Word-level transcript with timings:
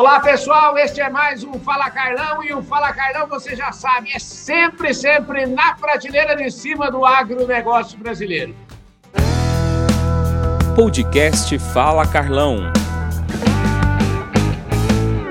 Olá, 0.00 0.18
pessoal. 0.18 0.78
Este 0.78 1.02
é 1.02 1.10
mais 1.10 1.44
um 1.44 1.52
Fala 1.60 1.90
Carlão 1.90 2.42
e 2.42 2.54
o 2.54 2.62
Fala 2.62 2.90
Carlão, 2.90 3.26
você 3.26 3.54
já 3.54 3.70
sabe, 3.70 4.10
é 4.14 4.18
sempre, 4.18 4.94
sempre 4.94 5.44
na 5.44 5.74
prateleira 5.74 6.34
de 6.34 6.50
cima 6.50 6.90
do 6.90 7.04
agronegócio 7.04 7.98
brasileiro. 7.98 8.56
Podcast 10.74 11.58
Fala 11.74 12.10
Carlão. 12.10 12.72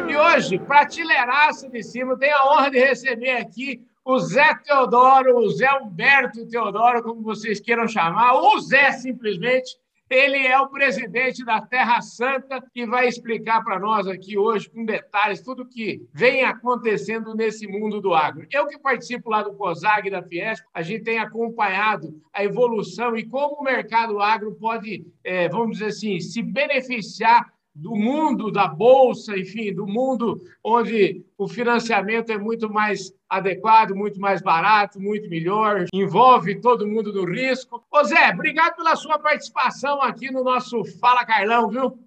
E 0.08 0.16
hoje, 0.16 0.60
prateleiraça 0.60 1.68
de 1.68 1.82
cima, 1.82 2.16
tenho 2.16 2.38
a 2.38 2.54
honra 2.54 2.70
de 2.70 2.78
receber 2.78 3.38
aqui 3.38 3.82
o 4.06 4.20
Zé 4.20 4.54
Teodoro, 4.64 5.40
o 5.40 5.50
Zé 5.50 5.74
Humberto 5.82 6.46
Teodoro, 6.46 7.02
como 7.02 7.24
vocês 7.24 7.60
queiram 7.60 7.88
chamar, 7.88 8.34
ou 8.34 8.60
Zé 8.60 8.92
simplesmente 8.92 9.80
ele 10.10 10.48
é 10.48 10.60
o 10.60 10.70
presidente 10.70 11.46
da 11.46 11.62
Terra 11.62 12.02
Santa 12.02 12.64
e 12.74 12.86
vai 12.86 13.08
explicar 13.08 13.64
para 13.64 13.80
nós 13.80 14.08
aqui 14.08 14.38
hoje, 14.38 14.70
com 14.70 14.84
detalhes, 14.84 15.42
tudo 15.42 15.68
que 15.68 16.02
vem 16.14 16.44
acontecendo 16.44 17.36
nesse 17.36 17.68
mundo 17.68 18.02
do 18.02 18.14
agro. 18.14 18.48
Eu 18.52 18.68
que 18.68 18.80
participo 18.80 19.30
lá 19.30 19.44
do 19.44 19.54
COSAG 19.54 20.08
e 20.08 20.12
da 20.12 20.24
Fiesp, 20.24 20.66
a 20.74 20.82
gente 20.82 21.04
tem 21.04 21.20
acompanhado 21.20 22.20
a 22.34 22.44
evolução 22.44 23.16
e 23.16 23.26
como 23.26 23.58
o 23.62 23.64
mercado 23.64 24.20
agro 24.20 24.56
pode, 24.56 25.06
é, 25.24 25.48
vamos 25.48 25.78
dizer 25.78 25.88
assim, 25.88 26.20
se 26.20 26.42
beneficiar 26.42 27.52
do 27.80 27.96
mundo 27.96 28.52
da 28.52 28.68
bolsa, 28.68 29.38
enfim, 29.38 29.74
do 29.74 29.88
mundo 29.88 30.42
onde 30.64 31.24
o 31.38 31.48
financiamento 31.48 32.30
é 32.32 32.38
muito 32.38 32.72
mais 32.72 33.14
adequado, 33.30 33.96
muito 33.96 34.20
mais 34.20 34.42
barato, 34.42 35.00
muito 35.00 35.30
melhor, 35.30 35.86
envolve 35.94 36.60
todo 36.60 36.88
mundo 36.88 37.12
do 37.12 37.26
risco. 37.26 37.84
Ô 37.90 38.04
Zé, 38.04 38.32
obrigado 38.34 38.76
pela 38.76 38.96
sua 38.96 39.18
participação 39.18 40.02
aqui 40.02 40.30
no 40.30 40.44
nosso 40.44 40.84
Fala 41.00 41.26
Carlão, 41.26 41.70
viu? 41.70 41.98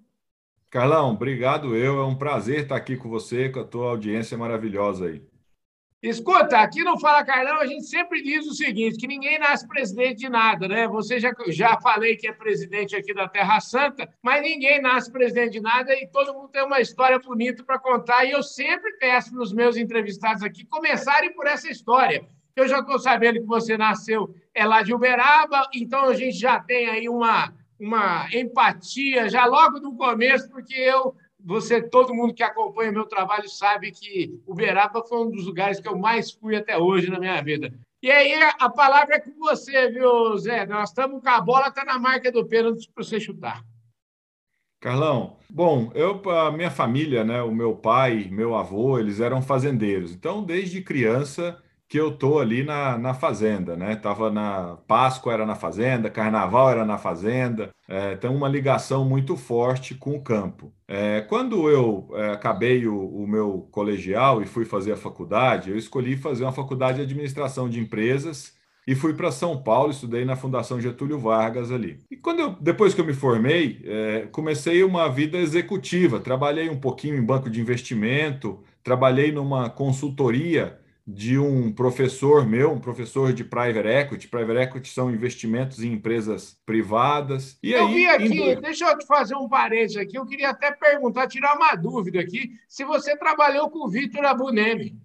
Carlão, 0.69 1.11
obrigado 1.11 1.75
eu, 1.75 1.99
é 1.99 2.05
um 2.05 2.15
prazer 2.15 2.63
estar 2.63 2.75
aqui 2.75 2.95
com 2.95 3.09
você, 3.09 3.49
com 3.49 3.59
a 3.59 3.63
tua 3.63 3.89
audiência 3.89 4.37
maravilhosa 4.37 5.05
aí. 5.05 5.21
Escuta, 6.03 6.57
aqui 6.57 6.83
no 6.83 6.99
Fala 6.99 7.23
Carlão 7.23 7.61
a 7.61 7.65
gente 7.65 7.85
sempre 7.85 8.21
diz 8.21 8.45
o 8.45 8.53
seguinte, 8.53 8.97
que 8.97 9.07
ninguém 9.07 9.39
nasce 9.39 9.65
presidente 9.65 10.17
de 10.17 10.27
nada, 10.27 10.67
né? 10.67 10.85
Você 10.85 11.17
já, 11.17 11.33
já 11.47 11.79
falei 11.79 12.17
que 12.17 12.27
é 12.27 12.33
presidente 12.33 12.93
aqui 12.93 13.13
da 13.13 13.25
Terra 13.25 13.61
Santa, 13.61 14.09
mas 14.21 14.41
ninguém 14.41 14.81
nasce 14.81 15.09
presidente 15.09 15.53
de 15.53 15.61
nada 15.61 15.93
e 15.93 16.05
todo 16.07 16.33
mundo 16.33 16.49
tem 16.49 16.61
uma 16.61 16.81
história 16.81 17.17
bonita 17.19 17.63
para 17.63 17.79
contar. 17.79 18.25
E 18.25 18.31
eu 18.31 18.43
sempre 18.43 18.91
peço 18.97 19.31
para 19.31 19.41
os 19.41 19.53
meus 19.53 19.77
entrevistados 19.77 20.43
aqui 20.43 20.65
começarem 20.65 21.31
por 21.31 21.47
essa 21.47 21.69
história. 21.69 22.27
Eu 22.53 22.67
já 22.67 22.79
estou 22.79 22.99
sabendo 22.99 23.39
que 23.39 23.47
você 23.47 23.77
nasceu 23.77 24.35
é 24.53 24.65
lá 24.65 24.81
de 24.83 24.93
Uberaba, 24.93 25.69
então 25.73 26.09
a 26.09 26.13
gente 26.13 26.37
já 26.37 26.59
tem 26.59 26.89
aí 26.89 27.07
uma, 27.07 27.53
uma 27.79 28.27
empatia 28.33 29.29
já 29.29 29.45
logo 29.45 29.79
no 29.79 29.95
começo, 29.95 30.49
porque 30.49 30.75
eu 30.75 31.15
você, 31.43 31.81
todo 31.81 32.13
mundo 32.13 32.33
que 32.33 32.43
acompanha 32.43 32.91
meu 32.91 33.05
trabalho 33.05 33.49
sabe 33.49 33.91
que 33.91 34.39
Uberaba 34.47 35.03
foi 35.03 35.25
um 35.25 35.29
dos 35.29 35.45
lugares 35.45 35.79
que 35.79 35.87
eu 35.87 35.97
mais 35.97 36.31
fui 36.31 36.55
até 36.55 36.77
hoje 36.77 37.09
na 37.09 37.19
minha 37.19 37.41
vida. 37.41 37.73
E 38.01 38.11
aí 38.11 38.33
a 38.59 38.69
palavra 38.69 39.15
é 39.15 39.19
com 39.19 39.31
você, 39.39 39.89
viu, 39.89 40.37
Zé? 40.37 40.65
Nós 40.65 40.89
estamos 40.89 41.21
com 41.21 41.29
a 41.29 41.39
bola, 41.39 41.67
está 41.67 41.85
na 41.85 41.97
marca 41.97 42.31
do 42.31 42.45
pênalti 42.45 42.89
para 42.93 43.03
você 43.03 43.19
chutar. 43.19 43.63
Carlão, 44.81 45.37
bom, 45.49 45.89
eu, 45.95 46.21
a 46.29 46.51
minha 46.51 46.69
família, 46.69 47.23
né, 47.23 47.41
o 47.41 47.55
meu 47.55 47.73
pai, 47.73 48.27
meu 48.29 48.53
avô, 48.53 48.99
eles 48.99 49.21
eram 49.21 49.41
fazendeiros. 49.41 50.11
Então, 50.11 50.43
desde 50.43 50.81
criança, 50.81 51.62
que 51.93 51.99
eu 51.99 52.09
tô 52.09 52.39
ali 52.39 52.63
na, 52.63 52.97
na 52.97 53.13
fazenda, 53.13 53.77
né? 53.77 53.95
Tava 53.95 54.31
na 54.31 54.77
Páscoa 54.87 55.31
era 55.31 55.45
na 55.45 55.53
fazenda, 55.53 56.09
Carnaval 56.09 56.71
era 56.71 56.83
na 56.83 56.97
fazenda, 56.97 57.69
é, 57.87 58.15
tem 58.15 58.31
uma 58.31 58.49
ligação 58.49 59.05
muito 59.05 59.37
forte 59.37 59.93
com 59.93 60.15
o 60.15 60.23
campo. 60.23 60.73
É, 60.87 61.21
quando 61.21 61.69
eu 61.69 62.09
é, 62.15 62.31
acabei 62.31 62.87
o, 62.87 62.97
o, 62.97 63.27
meu 63.27 63.67
colegial 63.71 64.41
e 64.41 64.47
fui 64.47 64.65
fazer 64.65 64.93
a 64.93 64.97
faculdade, 64.97 65.69
eu 65.69 65.77
escolhi 65.77 66.17
fazer 66.17 66.45
uma 66.45 66.51
faculdade 66.51 66.97
de 66.97 67.03
administração 67.03 67.69
de 67.69 67.79
empresas 67.79 68.55
e 68.87 68.95
fui 68.95 69.13
para 69.13 69.29
São 69.29 69.61
Paulo, 69.61 69.91
estudei 69.91 70.25
na 70.25 70.35
Fundação 70.35 70.81
Getúlio 70.81 71.19
Vargas 71.19 71.71
ali. 71.71 71.99
E 72.09 72.17
quando 72.17 72.39
eu, 72.39 72.55
depois 72.59 72.95
que 72.95 73.01
eu 73.01 73.05
me 73.05 73.13
formei, 73.13 73.79
é, 73.85 74.27
comecei 74.31 74.83
uma 74.83 75.07
vida 75.09 75.37
executiva, 75.37 76.19
trabalhei 76.19 76.71
um 76.71 76.79
pouquinho 76.79 77.17
em 77.17 77.23
banco 77.23 77.51
de 77.51 77.61
investimento, 77.61 78.63
trabalhei 78.83 79.31
numa 79.31 79.69
consultoria 79.69 80.81
de 81.05 81.37
um 81.37 81.71
professor 81.71 82.47
meu, 82.47 82.71
um 82.71 82.79
professor 82.79 83.33
de 83.33 83.43
private 83.43 83.87
equity. 83.87 84.27
Private 84.27 84.59
equity 84.59 84.89
são 84.89 85.11
investimentos 85.11 85.83
em 85.83 85.93
empresas 85.93 86.57
privadas. 86.65 87.57
E 87.61 87.73
eu 87.73 87.87
aí, 87.87 87.93
vi 87.93 88.07
aqui, 88.07 88.51
indo... 88.51 88.61
deixa 88.61 88.89
eu 88.89 88.97
te 88.97 89.05
fazer 89.05 89.35
um 89.35 89.49
parênteses 89.49 89.97
aqui. 89.97 90.17
Eu 90.17 90.25
queria 90.25 90.49
até 90.49 90.71
perguntar, 90.71 91.27
tirar 91.27 91.55
uma 91.55 91.75
dúvida 91.75 92.21
aqui, 92.21 92.51
se 92.67 92.85
você 92.85 93.17
trabalhou 93.17 93.69
com 93.69 93.85
o 93.85 93.89
Vitor 93.89 94.23
Abunemi. 94.23 94.97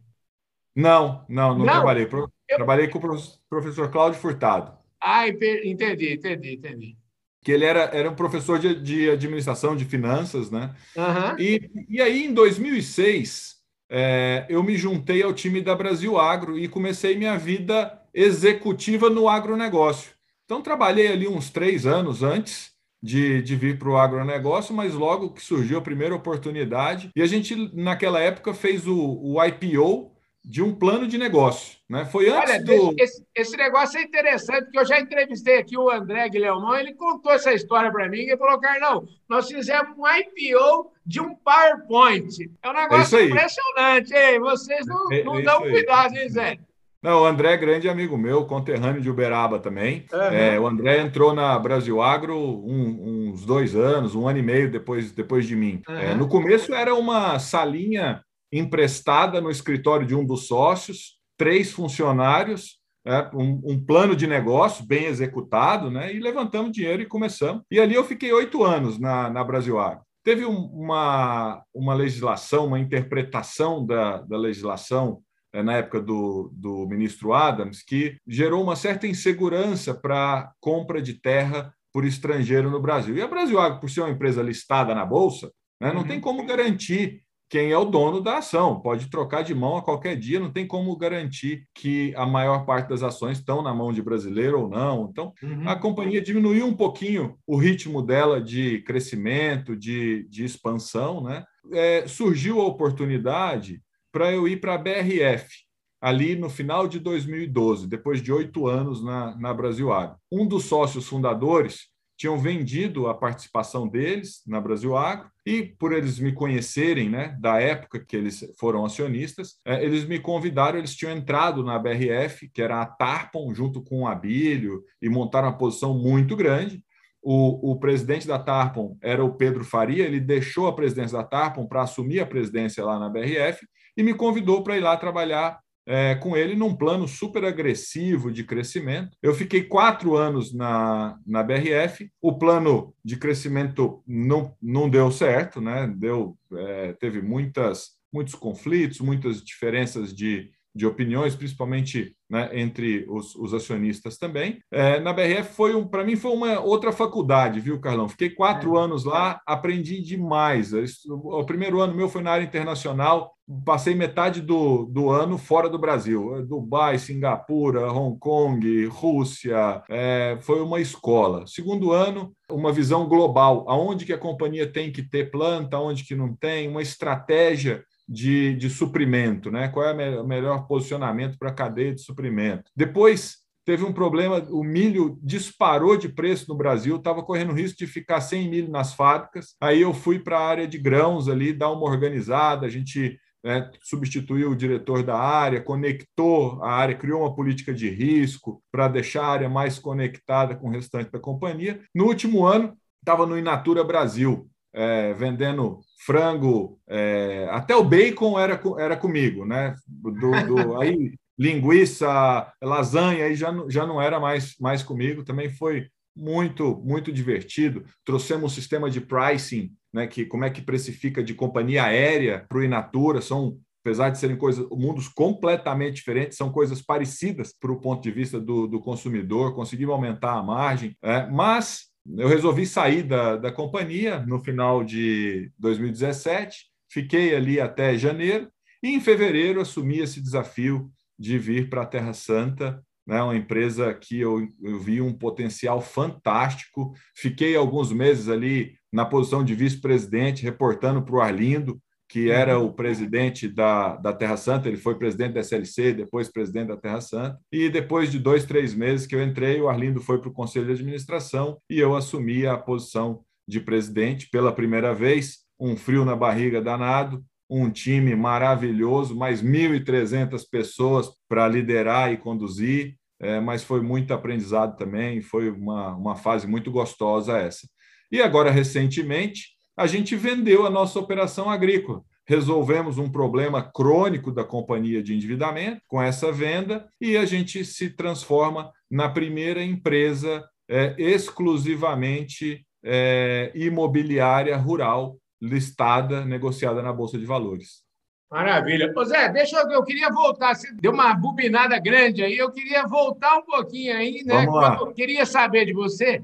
Não, 0.74 1.24
não, 1.28 1.58
não, 1.58 1.58
não? 1.58 1.64
trabalhei. 1.64 2.08
Eu... 2.10 2.30
Trabalhei 2.56 2.88
com 2.88 2.98
o 2.98 3.18
professor 3.50 3.90
Cláudio 3.90 4.20
Furtado. 4.20 4.72
Ah, 5.00 5.28
entendi, 5.28 6.12
entendi, 6.12 6.54
entendi. 6.54 6.96
Que 7.42 7.52
ele 7.52 7.64
era, 7.64 7.80
era 7.94 8.10
um 8.10 8.14
professor 8.14 8.58
de, 8.58 8.74
de 8.80 9.10
administração 9.10 9.76
de 9.76 9.84
finanças, 9.84 10.50
né? 10.50 10.74
Uhum. 10.96 11.38
E, 11.38 11.70
e 11.88 12.00
aí, 12.00 12.24
em 12.24 12.32
2006, 12.32 13.57
é, 13.90 14.46
eu 14.48 14.62
me 14.62 14.76
juntei 14.76 15.22
ao 15.22 15.32
time 15.32 15.60
da 15.60 15.74
Brasil 15.74 16.18
Agro 16.18 16.58
e 16.58 16.68
comecei 16.68 17.16
minha 17.16 17.38
vida 17.38 18.00
executiva 18.12 19.08
no 19.08 19.28
agronegócio. 19.28 20.12
Então, 20.44 20.62
trabalhei 20.62 21.08
ali 21.08 21.28
uns 21.28 21.50
três 21.50 21.86
anos 21.86 22.22
antes 22.22 22.72
de, 23.02 23.42
de 23.42 23.54
vir 23.54 23.78
para 23.78 23.88
o 23.88 23.96
agronegócio, 23.96 24.74
mas 24.74 24.94
logo 24.94 25.30
que 25.30 25.42
surgiu 25.42 25.78
a 25.78 25.82
primeira 25.82 26.14
oportunidade, 26.14 27.10
e 27.14 27.22
a 27.22 27.26
gente, 27.26 27.54
naquela 27.74 28.20
época, 28.20 28.52
fez 28.52 28.86
o, 28.86 28.96
o 28.96 29.44
IPO 29.44 30.10
de 30.44 30.62
um 30.62 30.74
plano 30.74 31.06
de 31.06 31.18
negócio. 31.18 31.78
Né? 31.88 32.04
Foi 32.04 32.28
antes 32.28 32.50
Olha, 32.50 32.64
do. 32.64 32.94
Esse, 32.98 33.24
esse, 33.34 33.56
negócio 33.56 33.98
é 33.98 34.02
interessante, 34.02 34.64
porque 34.64 34.78
eu 34.78 34.86
já 34.86 35.00
entrevistei 35.00 35.58
aqui 35.58 35.76
o 35.76 35.90
André 35.90 36.28
Guilhermão, 36.28 36.76
ele 36.76 36.94
contou 36.94 37.32
essa 37.32 37.52
história 37.52 37.90
para 37.90 38.08
mim, 38.08 38.20
e 38.20 38.36
falou, 38.36 38.60
Carlão, 38.60 39.06
nós 39.28 39.48
fizemos 39.48 39.96
um 39.96 40.06
IPO 40.06 40.90
de 41.04 41.20
um 41.20 41.34
PowerPoint. 41.34 42.50
É 42.62 42.70
um 42.70 42.74
negócio 42.74 43.18
é 43.18 43.24
impressionante, 43.24 44.14
hein? 44.14 44.40
Vocês 44.40 44.86
não, 44.86 45.12
é, 45.12 45.22
não 45.22 45.38
é 45.38 45.42
dão 45.42 45.60
cuidado, 45.60 46.16
hein, 46.16 46.28
Zé? 46.28 46.58
Não, 47.00 47.22
o 47.22 47.24
André 47.24 47.52
é 47.52 47.56
grande 47.56 47.88
amigo 47.88 48.18
meu, 48.18 48.44
conterrâneo 48.44 49.00
de 49.00 49.08
Uberaba 49.08 49.60
também. 49.60 50.04
Uhum. 50.12 50.20
É, 50.20 50.58
o 50.58 50.66
André 50.66 51.00
entrou 51.00 51.32
na 51.32 51.56
Brasil 51.56 52.02
Agro 52.02 52.36
um, 52.36 53.30
uns 53.30 53.46
dois 53.46 53.76
anos, 53.76 54.16
um 54.16 54.26
ano 54.26 54.40
e 54.40 54.42
meio 54.42 54.68
depois, 54.68 55.12
depois 55.12 55.46
de 55.46 55.54
mim. 55.54 55.80
Uhum. 55.88 55.96
É, 55.96 56.14
no 56.14 56.28
começo 56.28 56.74
era 56.74 56.94
uma 56.94 57.38
salinha 57.38 58.20
emprestada 58.52 59.40
no 59.40 59.50
escritório 59.50 60.06
de 60.06 60.14
um 60.14 60.24
dos 60.24 60.46
sócios, 60.46 61.18
três 61.36 61.70
funcionários, 61.70 62.78
né, 63.04 63.30
um, 63.34 63.60
um, 63.64 63.84
plano 63.84 64.14
de 64.14 64.26
negócio 64.26 64.84
bem 64.84 65.04
executado, 65.04 65.90
né, 65.90 66.14
e 66.14 66.18
levantamos 66.18 66.72
dinheiro 66.72 67.02
e 67.02 67.06
começamos. 67.06 67.62
E 67.70 67.80
ali 67.80 67.94
eu 67.94 68.04
fiquei 68.04 68.32
oito 68.32 68.64
anos 68.64 68.98
na, 68.98 69.30
na 69.30 69.44
Brasil 69.44 69.78
Agro. 69.78 70.02
Teve 70.24 70.44
uma, 70.44 71.62
uma 71.72 71.94
legislação, 71.94 72.66
uma 72.66 72.78
interpretação 72.78 73.86
da, 73.86 74.18
da 74.18 74.36
legislação 74.36 75.22
é, 75.54 75.62
na 75.62 75.76
época 75.76 76.02
do, 76.02 76.50
do 76.52 76.86
ministro 76.86 77.32
Adams, 77.32 77.82
que 77.82 78.16
gerou 78.26 78.62
uma 78.62 78.76
certa 78.76 79.06
insegurança 79.06 79.94
para 79.94 80.52
compra 80.60 81.00
de 81.00 81.14
terra 81.14 81.72
por 81.92 82.04
estrangeiro 82.04 82.70
no 82.70 82.82
Brasil. 82.82 83.16
E 83.16 83.22
a 83.22 83.26
Brasil 83.26 83.58
Agro, 83.58 83.80
por 83.80 83.88
ser 83.88 84.02
uma 84.02 84.10
empresa 84.10 84.42
listada 84.42 84.94
na 84.94 85.06
Bolsa, 85.06 85.50
né, 85.80 85.92
não 85.92 86.02
uhum. 86.02 86.06
tem 86.06 86.20
como 86.20 86.44
garantir 86.44 87.22
quem 87.48 87.70
é 87.70 87.78
o 87.78 87.84
dono 87.84 88.20
da 88.20 88.38
ação. 88.38 88.80
Pode 88.80 89.08
trocar 89.08 89.42
de 89.42 89.54
mão 89.54 89.76
a 89.76 89.82
qualquer 89.82 90.16
dia, 90.16 90.38
não 90.38 90.52
tem 90.52 90.66
como 90.66 90.96
garantir 90.96 91.66
que 91.74 92.14
a 92.14 92.26
maior 92.26 92.66
parte 92.66 92.88
das 92.88 93.02
ações 93.02 93.38
estão 93.38 93.62
na 93.62 93.74
mão 93.74 93.92
de 93.92 94.02
brasileiro 94.02 94.62
ou 94.62 94.68
não. 94.68 95.08
Então, 95.10 95.32
uhum. 95.42 95.68
a 95.68 95.74
companhia 95.74 96.20
diminuiu 96.20 96.66
um 96.66 96.76
pouquinho 96.76 97.36
o 97.46 97.56
ritmo 97.56 98.02
dela 98.02 98.40
de 98.40 98.82
crescimento, 98.82 99.74
de, 99.74 100.28
de 100.28 100.44
expansão. 100.44 101.22
Né? 101.22 101.44
É, 101.72 102.06
surgiu 102.06 102.60
a 102.60 102.66
oportunidade 102.66 103.82
para 104.12 104.30
eu 104.32 104.46
ir 104.46 104.60
para 104.60 104.74
a 104.74 104.78
BRF, 104.78 105.48
ali 106.00 106.36
no 106.36 106.48
final 106.48 106.86
de 106.86 106.98
2012, 106.98 107.86
depois 107.86 108.22
de 108.22 108.32
oito 108.32 108.66
anos 108.66 109.02
na, 109.02 109.36
na 109.36 109.54
Brasil 109.54 109.92
Agro. 109.92 110.16
Um 110.30 110.46
dos 110.46 110.64
sócios 110.64 111.06
fundadores 111.06 111.88
tinham 112.18 112.36
vendido 112.36 113.06
a 113.06 113.14
participação 113.14 113.86
deles 113.86 114.42
na 114.44 114.60
Brasil 114.60 114.96
Agro 114.96 115.30
e 115.46 115.62
por 115.62 115.92
eles 115.92 116.18
me 116.18 116.32
conhecerem, 116.32 117.08
né, 117.08 117.36
da 117.40 117.60
época 117.60 118.04
que 118.04 118.16
eles 118.16 118.44
foram 118.58 118.84
acionistas, 118.84 119.54
é, 119.64 119.82
eles 119.82 120.04
me 120.04 120.18
convidaram, 120.18 120.78
eles 120.78 120.96
tinham 120.96 121.16
entrado 121.16 121.62
na 121.62 121.78
BRF, 121.78 122.50
que 122.52 122.60
era 122.60 122.82
a 122.82 122.86
Tarpon, 122.86 123.54
junto 123.54 123.80
com 123.80 124.02
o 124.02 124.06
Abílio, 124.08 124.82
e 125.00 125.08
montaram 125.08 125.48
uma 125.48 125.56
posição 125.56 125.94
muito 125.96 126.34
grande. 126.34 126.82
O, 127.22 127.72
o, 127.72 127.78
presidente 127.78 128.26
da 128.26 128.38
Tarpon 128.38 128.96
era 129.00 129.24
o 129.24 129.34
Pedro 129.34 129.64
Faria, 129.64 130.04
ele 130.04 130.20
deixou 130.20 130.66
a 130.66 130.74
presidência 130.74 131.18
da 131.18 131.24
Tarpon 131.24 131.66
para 131.66 131.82
assumir 131.82 132.20
a 132.20 132.26
presidência 132.26 132.84
lá 132.84 132.98
na 132.98 133.08
BRF 133.08 133.64
e 133.96 134.02
me 134.02 134.14
convidou 134.14 134.62
para 134.62 134.76
ir 134.76 134.80
lá 134.80 134.96
trabalhar 134.96 135.60
é, 135.88 136.14
com 136.16 136.36
ele 136.36 136.54
num 136.54 136.74
plano 136.74 137.08
super 137.08 137.46
agressivo 137.46 138.30
de 138.30 138.44
crescimento. 138.44 139.16
Eu 139.22 139.34
fiquei 139.34 139.62
quatro 139.62 140.16
anos 140.16 140.54
na, 140.54 141.18
na 141.26 141.42
BRF, 141.42 142.10
o 142.20 142.36
plano 142.36 142.94
de 143.02 143.16
crescimento 143.16 144.02
não, 144.06 144.54
não 144.60 144.90
deu 144.90 145.10
certo, 145.10 145.62
né? 145.62 145.90
deu, 145.96 146.36
é, 146.54 146.92
teve 146.92 147.22
muitas, 147.22 147.92
muitos 148.12 148.34
conflitos, 148.34 149.00
muitas 149.00 149.42
diferenças 149.42 150.14
de, 150.14 150.50
de 150.74 150.84
opiniões, 150.84 151.34
principalmente 151.34 152.14
né, 152.28 152.50
entre 152.52 153.06
os, 153.08 153.34
os, 153.34 153.54
acionistas 153.54 154.18
também. 154.18 154.58
É, 154.70 155.00
na 155.00 155.14
BRF 155.14 155.54
foi 155.54 155.74
um, 155.74 155.88
para 155.88 156.04
mim 156.04 156.16
foi 156.16 156.32
uma 156.32 156.60
outra 156.60 156.92
faculdade, 156.92 157.60
viu, 157.60 157.80
Carlão? 157.80 158.10
Fiquei 158.10 158.28
quatro 158.28 158.76
é. 158.76 158.84
anos 158.84 159.04
lá, 159.06 159.40
aprendi 159.46 160.02
demais. 160.02 160.72
O 161.08 161.44
primeiro 161.44 161.80
ano 161.80 161.94
meu 161.94 162.10
foi 162.10 162.22
na 162.22 162.32
área 162.32 162.44
internacional, 162.44 163.32
passei 163.64 163.94
metade 163.94 164.40
do, 164.40 164.84
do 164.86 165.10
ano 165.10 165.38
fora 165.38 165.68
do 165.68 165.78
Brasil, 165.78 166.44
Dubai, 166.46 166.98
Singapura, 166.98 167.90
Hong 167.90 168.18
Kong, 168.18 168.86
Rússia. 168.86 169.82
É, 169.88 170.38
foi 170.42 170.60
uma 170.60 170.80
escola. 170.80 171.46
Segundo 171.46 171.92
ano, 171.92 172.32
uma 172.50 172.72
visão 172.72 173.08
global, 173.08 173.64
aonde 173.68 174.04
que 174.04 174.12
a 174.12 174.18
companhia 174.18 174.70
tem 174.70 174.92
que 174.92 175.02
ter 175.02 175.30
planta, 175.30 175.76
aonde 175.76 176.04
que 176.04 176.14
não 176.14 176.34
tem, 176.34 176.68
uma 176.68 176.82
estratégia 176.82 177.82
de, 178.08 178.54
de 178.54 178.70
suprimento, 178.70 179.50
né? 179.50 179.68
Qual 179.68 179.84
é 179.86 180.20
o 180.20 180.26
melhor 180.26 180.66
posicionamento 180.66 181.38
para 181.38 181.50
a 181.50 181.54
cadeia 181.54 181.94
de 181.94 182.02
suprimento? 182.02 182.70
Depois 182.74 183.36
teve 183.66 183.84
um 183.84 183.92
problema, 183.92 184.46
o 184.50 184.64
milho 184.64 185.18
disparou 185.22 185.94
de 185.94 186.08
preço 186.08 186.46
no 186.48 186.56
Brasil, 186.56 186.96
estava 186.96 187.22
correndo 187.22 187.52
risco 187.52 187.76
de 187.76 187.86
ficar 187.86 188.22
sem 188.22 188.48
milho 188.48 188.70
nas 188.70 188.94
fábricas. 188.94 189.54
Aí 189.60 189.82
eu 189.82 189.92
fui 189.92 190.18
para 190.18 190.38
a 190.38 190.48
área 190.48 190.66
de 190.66 190.78
grãos 190.78 191.28
ali, 191.28 191.52
dar 191.52 191.70
uma 191.70 191.84
organizada, 191.84 192.64
a 192.66 192.70
gente 192.70 193.18
né, 193.48 193.70
substituiu 193.82 194.50
o 194.50 194.56
diretor 194.56 195.02
da 195.02 195.18
área, 195.18 195.62
conectou 195.62 196.62
a 196.62 196.70
área, 196.70 196.94
criou 196.94 197.22
uma 197.22 197.34
política 197.34 197.72
de 197.72 197.88
risco 197.88 198.62
para 198.70 198.88
deixar 198.88 199.24
a 199.24 199.28
área 199.28 199.48
mais 199.48 199.78
conectada 199.78 200.54
com 200.54 200.68
o 200.68 200.70
restante 200.70 201.10
da 201.10 201.18
companhia. 201.18 201.80
No 201.94 202.04
último 202.04 202.44
ano, 202.44 202.76
estava 203.00 203.24
no 203.24 203.38
Inatura 203.38 203.82
Brasil, 203.82 204.50
é, 204.74 205.14
vendendo 205.14 205.80
frango, 206.04 206.78
é, 206.86 207.48
até 207.50 207.74
o 207.74 207.82
bacon 207.82 208.38
era, 208.38 208.60
era 208.78 208.98
comigo, 208.98 209.46
né? 209.46 209.74
Do, 209.86 210.30
do, 210.46 210.76
aí 210.78 211.14
linguiça, 211.38 212.52
lasanha, 212.62 213.24
aí 213.24 213.34
já, 213.34 213.50
já 213.70 213.86
não 213.86 214.02
era 214.02 214.20
mais, 214.20 214.56
mais 214.60 214.82
comigo, 214.82 215.24
também 215.24 215.48
foi 215.48 215.88
muito, 216.14 216.82
muito 216.84 217.10
divertido. 217.10 217.86
Trouxemos 218.04 218.52
um 218.52 218.54
sistema 218.54 218.90
de 218.90 219.00
pricing, 219.00 219.70
né, 219.92 220.06
que 220.06 220.24
como 220.24 220.44
é 220.44 220.50
que 220.50 220.62
precifica 220.62 221.22
de 221.22 221.34
companhia 221.34 221.84
aérea 221.84 222.44
para 222.48 222.58
o 222.58 222.62
Inatura, 222.62 223.20
são 223.20 223.58
apesar 223.80 224.10
de 224.10 224.18
serem 224.18 224.36
coisas, 224.36 224.68
mundos 224.70 225.08
completamente 225.08 225.94
diferentes, 225.94 226.36
são 226.36 226.52
coisas 226.52 226.82
parecidas 226.82 227.54
para 227.58 227.72
o 227.72 227.80
ponto 227.80 228.02
de 228.02 228.10
vista 228.10 228.38
do, 228.38 228.66
do 228.66 228.80
consumidor, 228.80 229.54
conseguimos 229.54 229.94
aumentar 229.94 230.32
a 230.32 230.42
margem, 230.42 230.96
é, 231.02 231.26
mas 231.26 231.86
eu 232.16 232.28
resolvi 232.28 232.66
sair 232.66 233.02
da, 233.02 233.36
da 233.36 233.52
companhia 233.52 234.20
no 234.26 234.40
final 234.40 234.84
de 234.84 235.50
2017, 235.58 236.66
fiquei 236.90 237.34
ali 237.34 237.60
até 237.60 237.96
janeiro, 237.96 238.48
e 238.82 238.88
em 238.88 239.00
fevereiro 239.00 239.60
assumi 239.60 240.00
esse 240.00 240.20
desafio 240.20 240.90
de 241.18 241.38
vir 241.38 241.68
para 241.68 241.82
a 241.82 241.86
Terra 241.86 242.12
Santa, 242.12 242.82
né, 243.06 243.22
uma 243.22 243.36
empresa 243.36 243.92
que 243.94 244.20
eu, 244.20 244.46
eu 244.62 244.78
vi 244.78 245.00
um 245.00 245.12
potencial 245.14 245.80
fantástico. 245.80 246.92
Fiquei 247.16 247.56
alguns 247.56 247.90
meses 247.90 248.28
ali 248.28 248.77
na 248.92 249.04
posição 249.04 249.44
de 249.44 249.54
vice-presidente, 249.54 250.42
reportando 250.42 251.02
para 251.02 251.14
o 251.14 251.20
Arlindo, 251.20 251.80
que 252.08 252.30
era 252.30 252.58
o 252.58 252.72
presidente 252.72 253.46
da, 253.46 253.96
da 253.96 254.14
Terra 254.14 254.36
Santa, 254.36 254.66
ele 254.66 254.78
foi 254.78 254.94
presidente 254.96 255.34
da 255.34 255.40
SLC, 255.40 255.92
depois 255.92 256.32
presidente 256.32 256.68
da 256.68 256.76
Terra 256.76 257.02
Santa, 257.02 257.38
e 257.52 257.68
depois 257.68 258.10
de 258.10 258.18
dois, 258.18 258.46
três 258.46 258.74
meses 258.74 259.06
que 259.06 259.14
eu 259.14 259.22
entrei, 259.22 259.60
o 259.60 259.68
Arlindo 259.68 260.00
foi 260.00 260.18
para 260.18 260.30
o 260.30 260.32
Conselho 260.32 260.66
de 260.66 260.72
Administração 260.72 261.58
e 261.68 261.78
eu 261.78 261.94
assumi 261.94 262.46
a 262.46 262.56
posição 262.56 263.22
de 263.46 263.60
presidente 263.60 264.28
pela 264.30 264.52
primeira 264.52 264.94
vez, 264.94 265.40
um 265.60 265.76
frio 265.76 266.04
na 266.04 266.16
barriga 266.16 266.62
danado, 266.62 267.22
um 267.50 267.70
time 267.70 268.14
maravilhoso, 268.14 269.16
mais 269.16 269.42
1.300 269.42 270.42
pessoas 270.50 271.08
para 271.28 271.48
liderar 271.48 272.12
e 272.12 272.16
conduzir, 272.16 272.96
é, 273.20 273.40
mas 273.40 273.64
foi 273.64 273.80
muito 273.80 274.14
aprendizado 274.14 274.76
também, 274.76 275.20
foi 275.20 275.50
uma, 275.50 275.94
uma 275.96 276.16
fase 276.16 276.46
muito 276.46 276.70
gostosa 276.70 277.38
essa. 277.38 277.66
E 278.10 278.22
agora, 278.22 278.50
recentemente, 278.50 279.56
a 279.76 279.86
gente 279.86 280.16
vendeu 280.16 280.66
a 280.66 280.70
nossa 280.70 280.98
operação 280.98 281.48
agrícola. 281.48 282.02
Resolvemos 282.26 282.98
um 282.98 283.10
problema 283.10 283.62
crônico 283.62 284.32
da 284.32 284.44
companhia 284.44 285.02
de 285.02 285.14
endividamento 285.14 285.80
com 285.86 286.02
essa 286.02 286.30
venda 286.30 286.86
e 287.00 287.16
a 287.16 287.24
gente 287.24 287.64
se 287.64 287.90
transforma 287.90 288.70
na 288.90 289.08
primeira 289.08 289.62
empresa 289.62 290.44
é, 290.68 290.94
exclusivamente 290.98 292.66
é, 292.84 293.50
imobiliária 293.54 294.56
rural 294.56 295.16
listada, 295.40 296.24
negociada 296.24 296.82
na 296.82 296.92
Bolsa 296.92 297.16
de 297.16 297.24
Valores. 297.24 297.82
Maravilha. 298.30 298.92
Ô 298.94 299.04
Zé, 299.04 299.30
deixa 299.30 299.58
eu. 299.58 299.70
Eu 299.70 299.82
queria 299.82 300.10
voltar. 300.10 300.54
Você 300.54 300.70
deu 300.74 300.92
uma 300.92 301.14
bubinada 301.14 301.78
grande 301.78 302.22
aí. 302.22 302.36
Eu 302.36 302.50
queria 302.50 302.86
voltar 302.86 303.38
um 303.38 303.42
pouquinho 303.42 303.96
aí, 303.96 304.22
né? 304.26 304.44
Vamos 304.44 304.54
lá. 304.54 304.76
Eu 304.78 304.92
queria 304.92 305.24
saber 305.24 305.64
de 305.64 305.72
você 305.72 306.22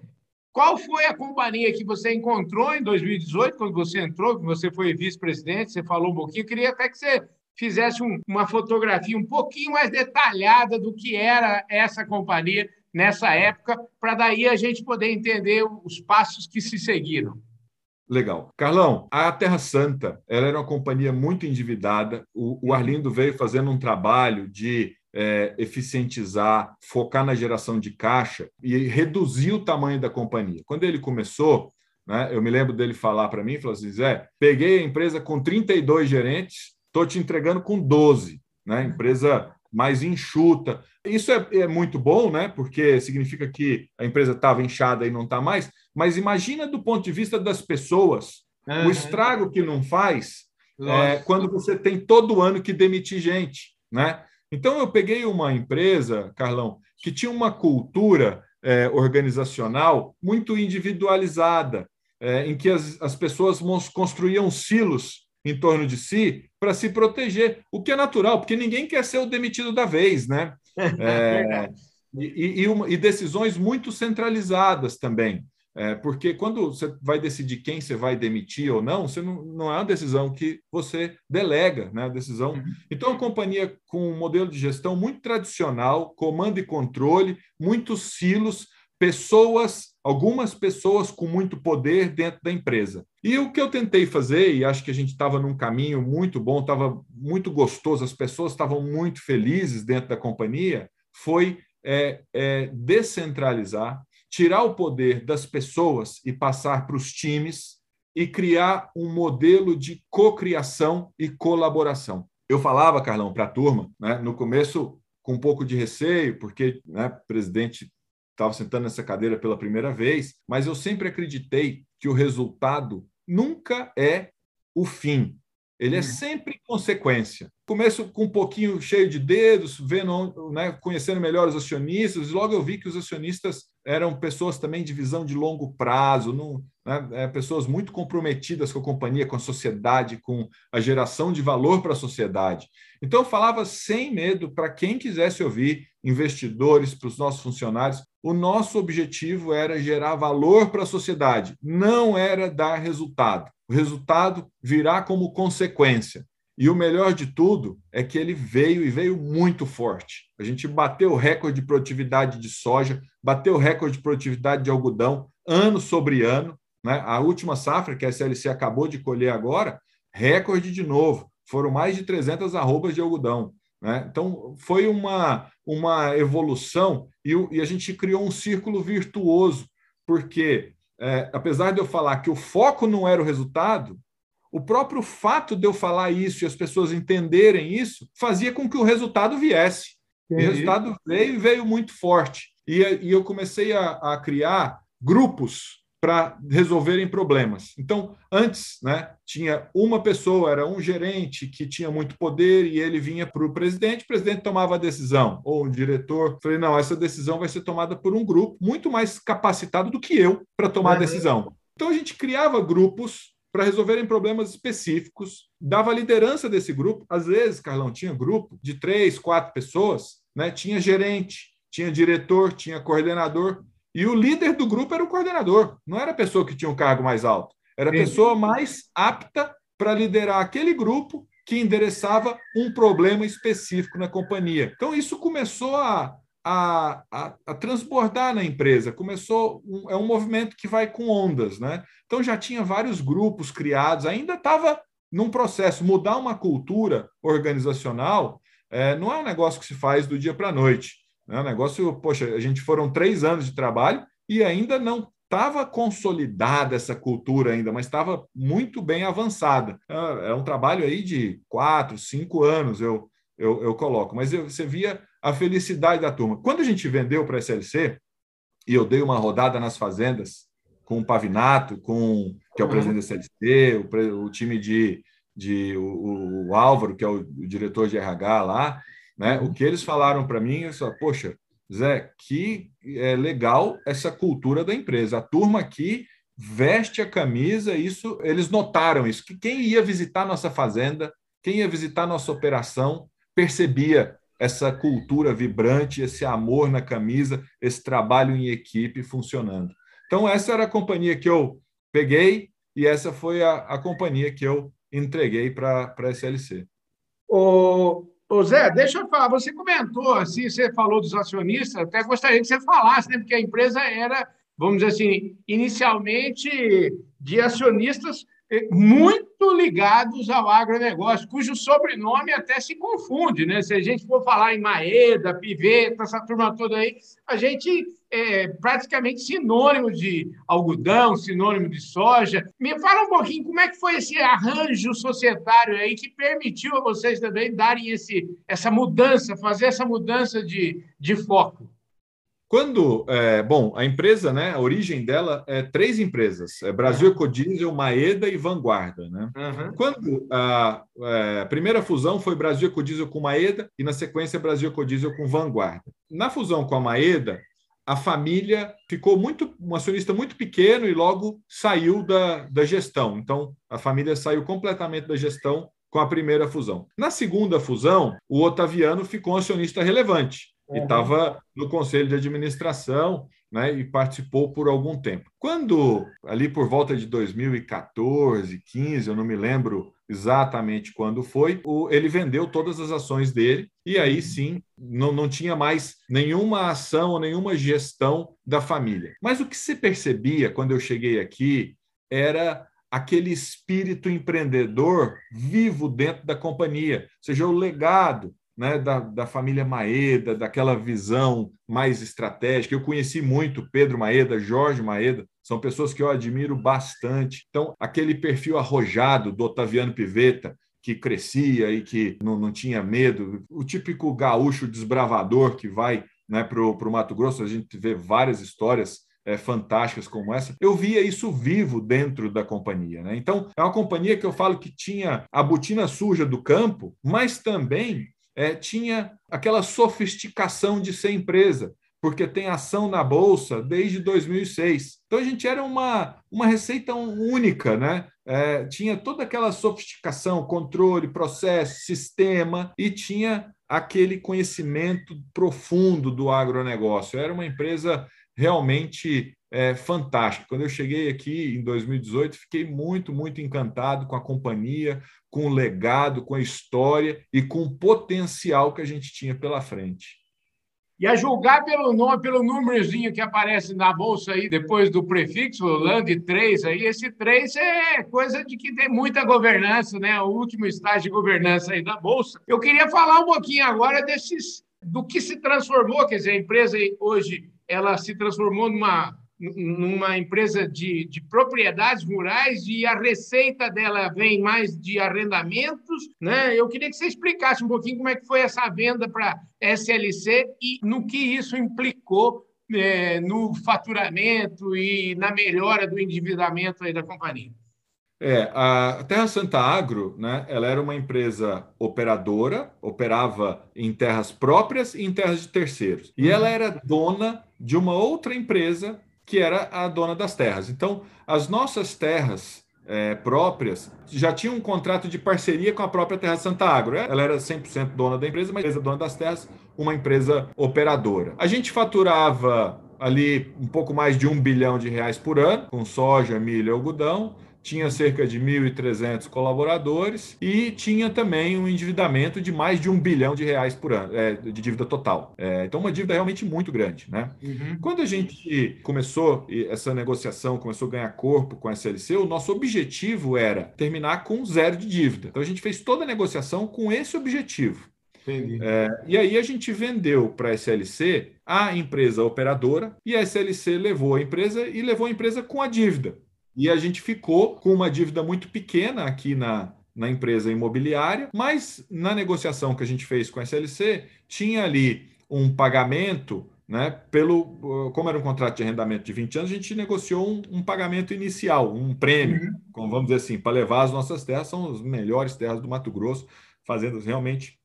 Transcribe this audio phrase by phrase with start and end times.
[0.54, 4.94] qual foi a companhia que você encontrou em 2018, quando você entrou, que você foi
[4.94, 6.42] vice-presidente, você falou um pouquinho.
[6.42, 11.16] Eu queria até que você fizesse um, uma fotografia um pouquinho mais detalhada do que
[11.16, 16.78] era essa companhia nessa época, para daí a gente poder entender os passos que se
[16.78, 17.36] seguiram.
[18.08, 18.50] Legal.
[18.56, 22.24] Carlão, a Terra Santa ela era uma companhia muito endividada.
[22.32, 28.48] O, o Arlindo veio fazendo um trabalho de é, eficientizar, focar na geração de caixa
[28.62, 30.62] e reduzir o tamanho da companhia.
[30.66, 31.72] Quando ele começou,
[32.06, 35.40] né, eu me lembro dele falar para mim, falou assim, Zé, peguei a empresa com
[35.40, 40.82] 32 gerentes, estou te entregando com 12, né, empresa mais enxuta.
[41.04, 45.22] Isso é, é, muito bom, né, porque significa que a empresa estava inchada e não
[45.22, 48.88] está mais, mas imagina do ponto de vista das pessoas, uhum.
[48.88, 50.44] o estrago que não faz
[50.80, 54.24] é, quando você tem todo ano que demitir gente, né?
[54.50, 61.88] Então, eu peguei uma empresa, Carlão, que tinha uma cultura é, organizacional muito individualizada,
[62.20, 63.60] é, em que as, as pessoas
[63.92, 68.88] construíam silos em torno de si para se proteger, o que é natural, porque ninguém
[68.88, 70.54] quer ser o demitido da vez, né?
[70.98, 71.68] É,
[72.16, 75.44] e, e, uma, e decisões muito centralizadas também.
[75.76, 79.72] É, porque quando você vai decidir quem você vai demitir ou não, você não, não
[79.72, 82.04] é uma decisão que você delega, né?
[82.04, 82.52] A decisão.
[82.52, 82.74] Uhum.
[82.88, 88.68] Então, a companhia com um modelo de gestão muito tradicional, comando e controle, muitos silos,
[89.00, 93.04] pessoas, algumas pessoas com muito poder dentro da empresa.
[93.22, 96.38] E o que eu tentei fazer, e acho que a gente estava num caminho muito
[96.38, 102.70] bom, estava muito gostoso, as pessoas estavam muito felizes dentro da companhia, foi é, é,
[102.72, 104.00] descentralizar
[104.34, 107.76] tirar o poder das pessoas e passar para os times
[108.16, 112.28] e criar um modelo de cocriação e colaboração.
[112.48, 116.80] Eu falava, Carlão, para a turma, né, no começo com um pouco de receio, porque
[116.84, 117.92] né, o presidente
[118.32, 123.92] estava sentando nessa cadeira pela primeira vez, mas eu sempre acreditei que o resultado nunca
[123.96, 124.30] é
[124.74, 125.38] o fim.
[125.78, 126.02] ele é uhum.
[126.02, 127.48] sempre consequência.
[127.64, 132.52] Começo com um pouquinho cheio de dedos, vendo, né, conhecendo melhor os acionistas, e logo
[132.52, 137.08] eu vi que os acionistas eram pessoas também de visão de longo prazo, não, né,
[137.12, 141.82] é, pessoas muito comprometidas com a companhia, com a sociedade, com a geração de valor
[141.82, 142.68] para a sociedade.
[143.02, 148.02] Então eu falava sem medo para quem quisesse ouvir, investidores, para os nossos funcionários.
[148.22, 153.50] O nosso objetivo era gerar valor para a sociedade, não era dar resultado.
[153.68, 156.24] O resultado virá como consequência.
[156.56, 160.30] E o melhor de tudo é que ele veio e veio muito forte.
[160.38, 164.70] A gente bateu o recorde de produtividade de soja, bateu o recorde de produtividade de
[164.70, 166.58] algodão, ano sobre ano.
[166.84, 167.02] Né?
[167.04, 169.80] A última safra, que a SLC acabou de colher agora,
[170.14, 171.28] recorde de novo.
[171.48, 173.52] Foram mais de 300 arrobas de algodão.
[173.82, 174.06] Né?
[174.08, 179.66] Então, foi uma, uma evolução e, e a gente criou um círculo virtuoso,
[180.06, 183.98] porque é, apesar de eu falar que o foco não era o resultado,
[184.54, 188.76] o próprio fato de eu falar isso e as pessoas entenderem isso fazia com que
[188.76, 189.96] o resultado viesse.
[190.30, 192.50] E o resultado veio e veio muito forte.
[192.64, 197.72] E, e eu comecei a, a criar grupos para resolverem problemas.
[197.76, 203.00] Então, antes, né, tinha uma pessoa, era um gerente que tinha muito poder e ele
[203.00, 206.38] vinha para o presidente, o presidente tomava a decisão, ou um diretor.
[206.40, 210.16] Falei, não, essa decisão vai ser tomada por um grupo muito mais capacitado do que
[210.16, 210.96] eu para tomar uhum.
[210.96, 211.56] a decisão.
[211.74, 217.06] Então, a gente criava grupos para resolverem problemas específicos, dava liderança desse grupo.
[217.08, 220.50] Às vezes, Carlão, tinha grupo de três, quatro pessoas, né?
[220.50, 223.62] tinha gerente, tinha diretor, tinha coordenador.
[223.94, 226.74] E o líder do grupo era o coordenador, não era a pessoa que tinha um
[226.74, 232.74] cargo mais alto, era a pessoa mais apta para liderar aquele grupo que endereçava um
[232.74, 234.72] problema específico na companhia.
[234.74, 236.12] Então, isso começou a,
[236.44, 241.58] a, a, a transbordar na empresa, começou, um, é um movimento que vai com ondas.
[241.58, 241.82] Né?
[242.04, 245.82] Então, já tinha vários grupos criados, ainda estava num processo.
[245.84, 250.48] Mudar uma cultura organizacional é, não é um negócio que se faz do dia para
[250.48, 250.96] a noite.
[251.26, 251.40] Né?
[251.40, 256.76] O negócio, poxa, a gente foram três anos de trabalho e ainda não estava consolidada
[256.76, 259.78] essa cultura ainda, mas estava muito bem avançada.
[259.88, 264.14] É, é um trabalho aí de quatro, cinco anos, eu, eu, eu coloco.
[264.14, 266.36] Mas eu, você via a felicidade da turma.
[266.36, 267.96] Quando a gente vendeu para a SLC,
[268.68, 270.46] e eu dei uma rodada nas fazendas
[270.84, 275.02] com o Pavinato, com que é o presidente da SLC, o, o time de,
[275.34, 278.82] de o, o, Álvaro, que é o, o diretor de RH lá,
[279.16, 279.40] né?
[279.40, 281.38] O que eles falaram para mim, eu falei, poxa,
[281.72, 285.16] Zé, que é legal essa cultura da empresa.
[285.16, 290.50] A turma aqui veste a camisa, isso eles notaram isso, que quem ia visitar nossa
[290.50, 291.10] fazenda,
[291.42, 298.34] quem ia visitar nossa operação, percebia essa cultura vibrante, esse amor na camisa, esse trabalho
[298.34, 299.74] em equipe funcionando.
[300.06, 301.60] Então, essa era a companhia que eu
[301.92, 306.66] peguei e essa foi a, a companhia que eu entreguei para a SLC.
[307.28, 312.40] O, Ô Zé, deixa eu falar, você comentou, assim, você falou dos acionistas, até gostaria
[312.40, 318.26] que você falasse, né, porque a empresa era, vamos dizer assim, inicialmente de acionistas
[318.70, 323.62] muito ligados ao agronegócio, cujo sobrenome até se confunde, né?
[323.62, 326.96] Se a gente for falar em Maeda, Piveta, essa turma toda aí,
[327.26, 332.48] a gente é praticamente sinônimo de algodão, sinônimo de soja.
[332.60, 336.80] Me fala um pouquinho como é que foi esse arranjo societário aí que permitiu a
[336.80, 341.68] vocês também darem esse, essa mudança, fazer essa mudança de, de foco.
[342.48, 347.10] Quando, é, bom, a empresa, né, a origem dela é três empresas, é Brasil.
[347.10, 349.30] Ecodiesel, Maeda e Vanguarda, né?
[349.36, 349.72] Uhum.
[349.74, 354.68] Quando a, é, a, primeira fusão foi Brasil Ecodiesel com Maeda e na sequência Brasil
[354.68, 355.84] Ecodiesel com Vanguarda.
[356.10, 357.40] Na fusão com a Maeda,
[357.86, 363.18] a família ficou muito, um acionista muito pequeno e logo saiu da, da gestão.
[363.18, 366.86] Então, a família saiu completamente da gestão com a primeira fusão.
[366.98, 370.53] Na segunda fusão, o Otaviano ficou um acionista relevante.
[370.72, 375.30] E estava no conselho de administração né, e participou por algum tempo.
[375.38, 381.88] Quando, ali por volta de 2014, 15, eu não me lembro exatamente quando foi, o,
[381.88, 387.12] ele vendeu todas as ações dele e aí sim não, não tinha mais nenhuma ação
[387.12, 389.14] ou nenhuma gestão da família.
[389.22, 391.76] Mas o que se percebia quando eu cheguei aqui
[392.10, 399.26] era aquele espírito empreendedor vivo dentro da companhia, ou seja, o legado, né, da, da
[399.26, 402.74] família Maeda, daquela visão mais estratégica.
[402.74, 407.46] Eu conheci muito Pedro Maeda, Jorge Maeda, são pessoas que eu admiro bastante.
[407.50, 413.44] Então, aquele perfil arrojado do Otaviano Piveta, que crescia e que não, não tinha medo,
[413.50, 418.40] o típico gaúcho desbravador que vai né, para o Mato Grosso, a gente vê várias
[418.40, 423.02] histórias é, fantásticas como essa, eu via isso vivo dentro da companhia.
[423.02, 423.16] Né?
[423.16, 427.38] Então, é uma companhia que eu falo que tinha a botina suja do campo, mas
[427.38, 434.98] também é, tinha aquela sofisticação de ser empresa, porque tem ação na bolsa desde 2006.
[435.06, 438.08] Então a gente era uma, uma receita única, né?
[438.26, 447.18] É, tinha toda aquela sofisticação, controle, processo, sistema e tinha aquele conhecimento profundo do agronegócio.
[447.18, 450.46] Era uma empresa realmente é, fantástica.
[450.48, 455.00] Quando eu cheguei aqui em 2018, fiquei muito, muito encantado com a companhia,
[455.34, 459.60] com o legado, com a história e com o potencial que a gente tinha pela
[459.60, 460.20] frente.
[460.96, 465.66] E a julgar pelo nome, pelo númerozinho que aparece na bolsa aí depois do prefixo,
[465.66, 470.22] LAND 3, aí, esse 3 é coisa de que tem muita governança, né?
[470.22, 472.40] O último estágio de governança aí da bolsa.
[472.46, 476.78] Eu queria falar um pouquinho agora desses do que se transformou, quer dizer, a empresa
[477.00, 484.08] hoje ela se transformou numa numa empresa de, de propriedades rurais e a receita dela
[484.08, 486.08] vem mais de arrendamentos.
[486.20, 486.58] Né?
[486.58, 490.46] Eu queria que você explicasse um pouquinho como é que foi essa venda para SLC
[490.62, 497.02] e no que isso implicou é, no faturamento e na melhora do endividamento aí da
[497.02, 497.50] companhia.
[498.20, 504.94] É, a Terra Santa Agro, né, ela era uma empresa operadora, operava em terras próprias
[504.94, 506.12] e em terras de terceiros.
[506.16, 510.68] E ela era dona de uma outra empresa que era a dona das terras.
[510.68, 516.18] Então, as nossas terras é, próprias já tinham um contrato de parceria com a própria
[516.18, 516.96] Terra Santa Agro.
[516.96, 521.34] Ela era 100% dona da empresa, mas a dona das terras, uma empresa operadora.
[521.38, 525.84] A gente faturava ali um pouco mais de um bilhão de reais por ano, com
[525.84, 532.52] soja, milho e algodão tinha cerca de 1.300 colaboradores e tinha também um endividamento de
[532.52, 535.34] mais de um bilhão de reais por ano, é, de dívida total.
[535.38, 537.06] É, então, uma dívida realmente muito grande.
[537.10, 537.30] Né?
[537.42, 537.78] Uhum.
[537.80, 542.52] Quando a gente começou essa negociação, começou a ganhar corpo com a SLC, o nosso
[542.52, 545.28] objetivo era terminar com zero de dívida.
[545.28, 547.88] Então, a gente fez toda a negociação com esse objetivo.
[548.62, 553.76] É, e aí a gente vendeu para a SLC a empresa operadora e a SLC
[553.76, 556.16] levou a empresa e levou a empresa com a dívida.
[556.56, 561.84] E a gente ficou com uma dívida muito pequena aqui na, na empresa imobiliária, mas
[561.90, 567.90] na negociação que a gente fez com a SLC, tinha ali um pagamento, né, pelo,
[567.92, 571.12] como era um contrato de arrendamento de 20 anos, a gente negociou um, um pagamento
[571.12, 572.60] inicial, um prêmio, uhum.
[572.72, 575.90] como vamos dizer assim, para levar as nossas terras, são as melhores terras do Mato
[575.90, 576.26] Grosso,
[576.64, 577.58] fazendas realmente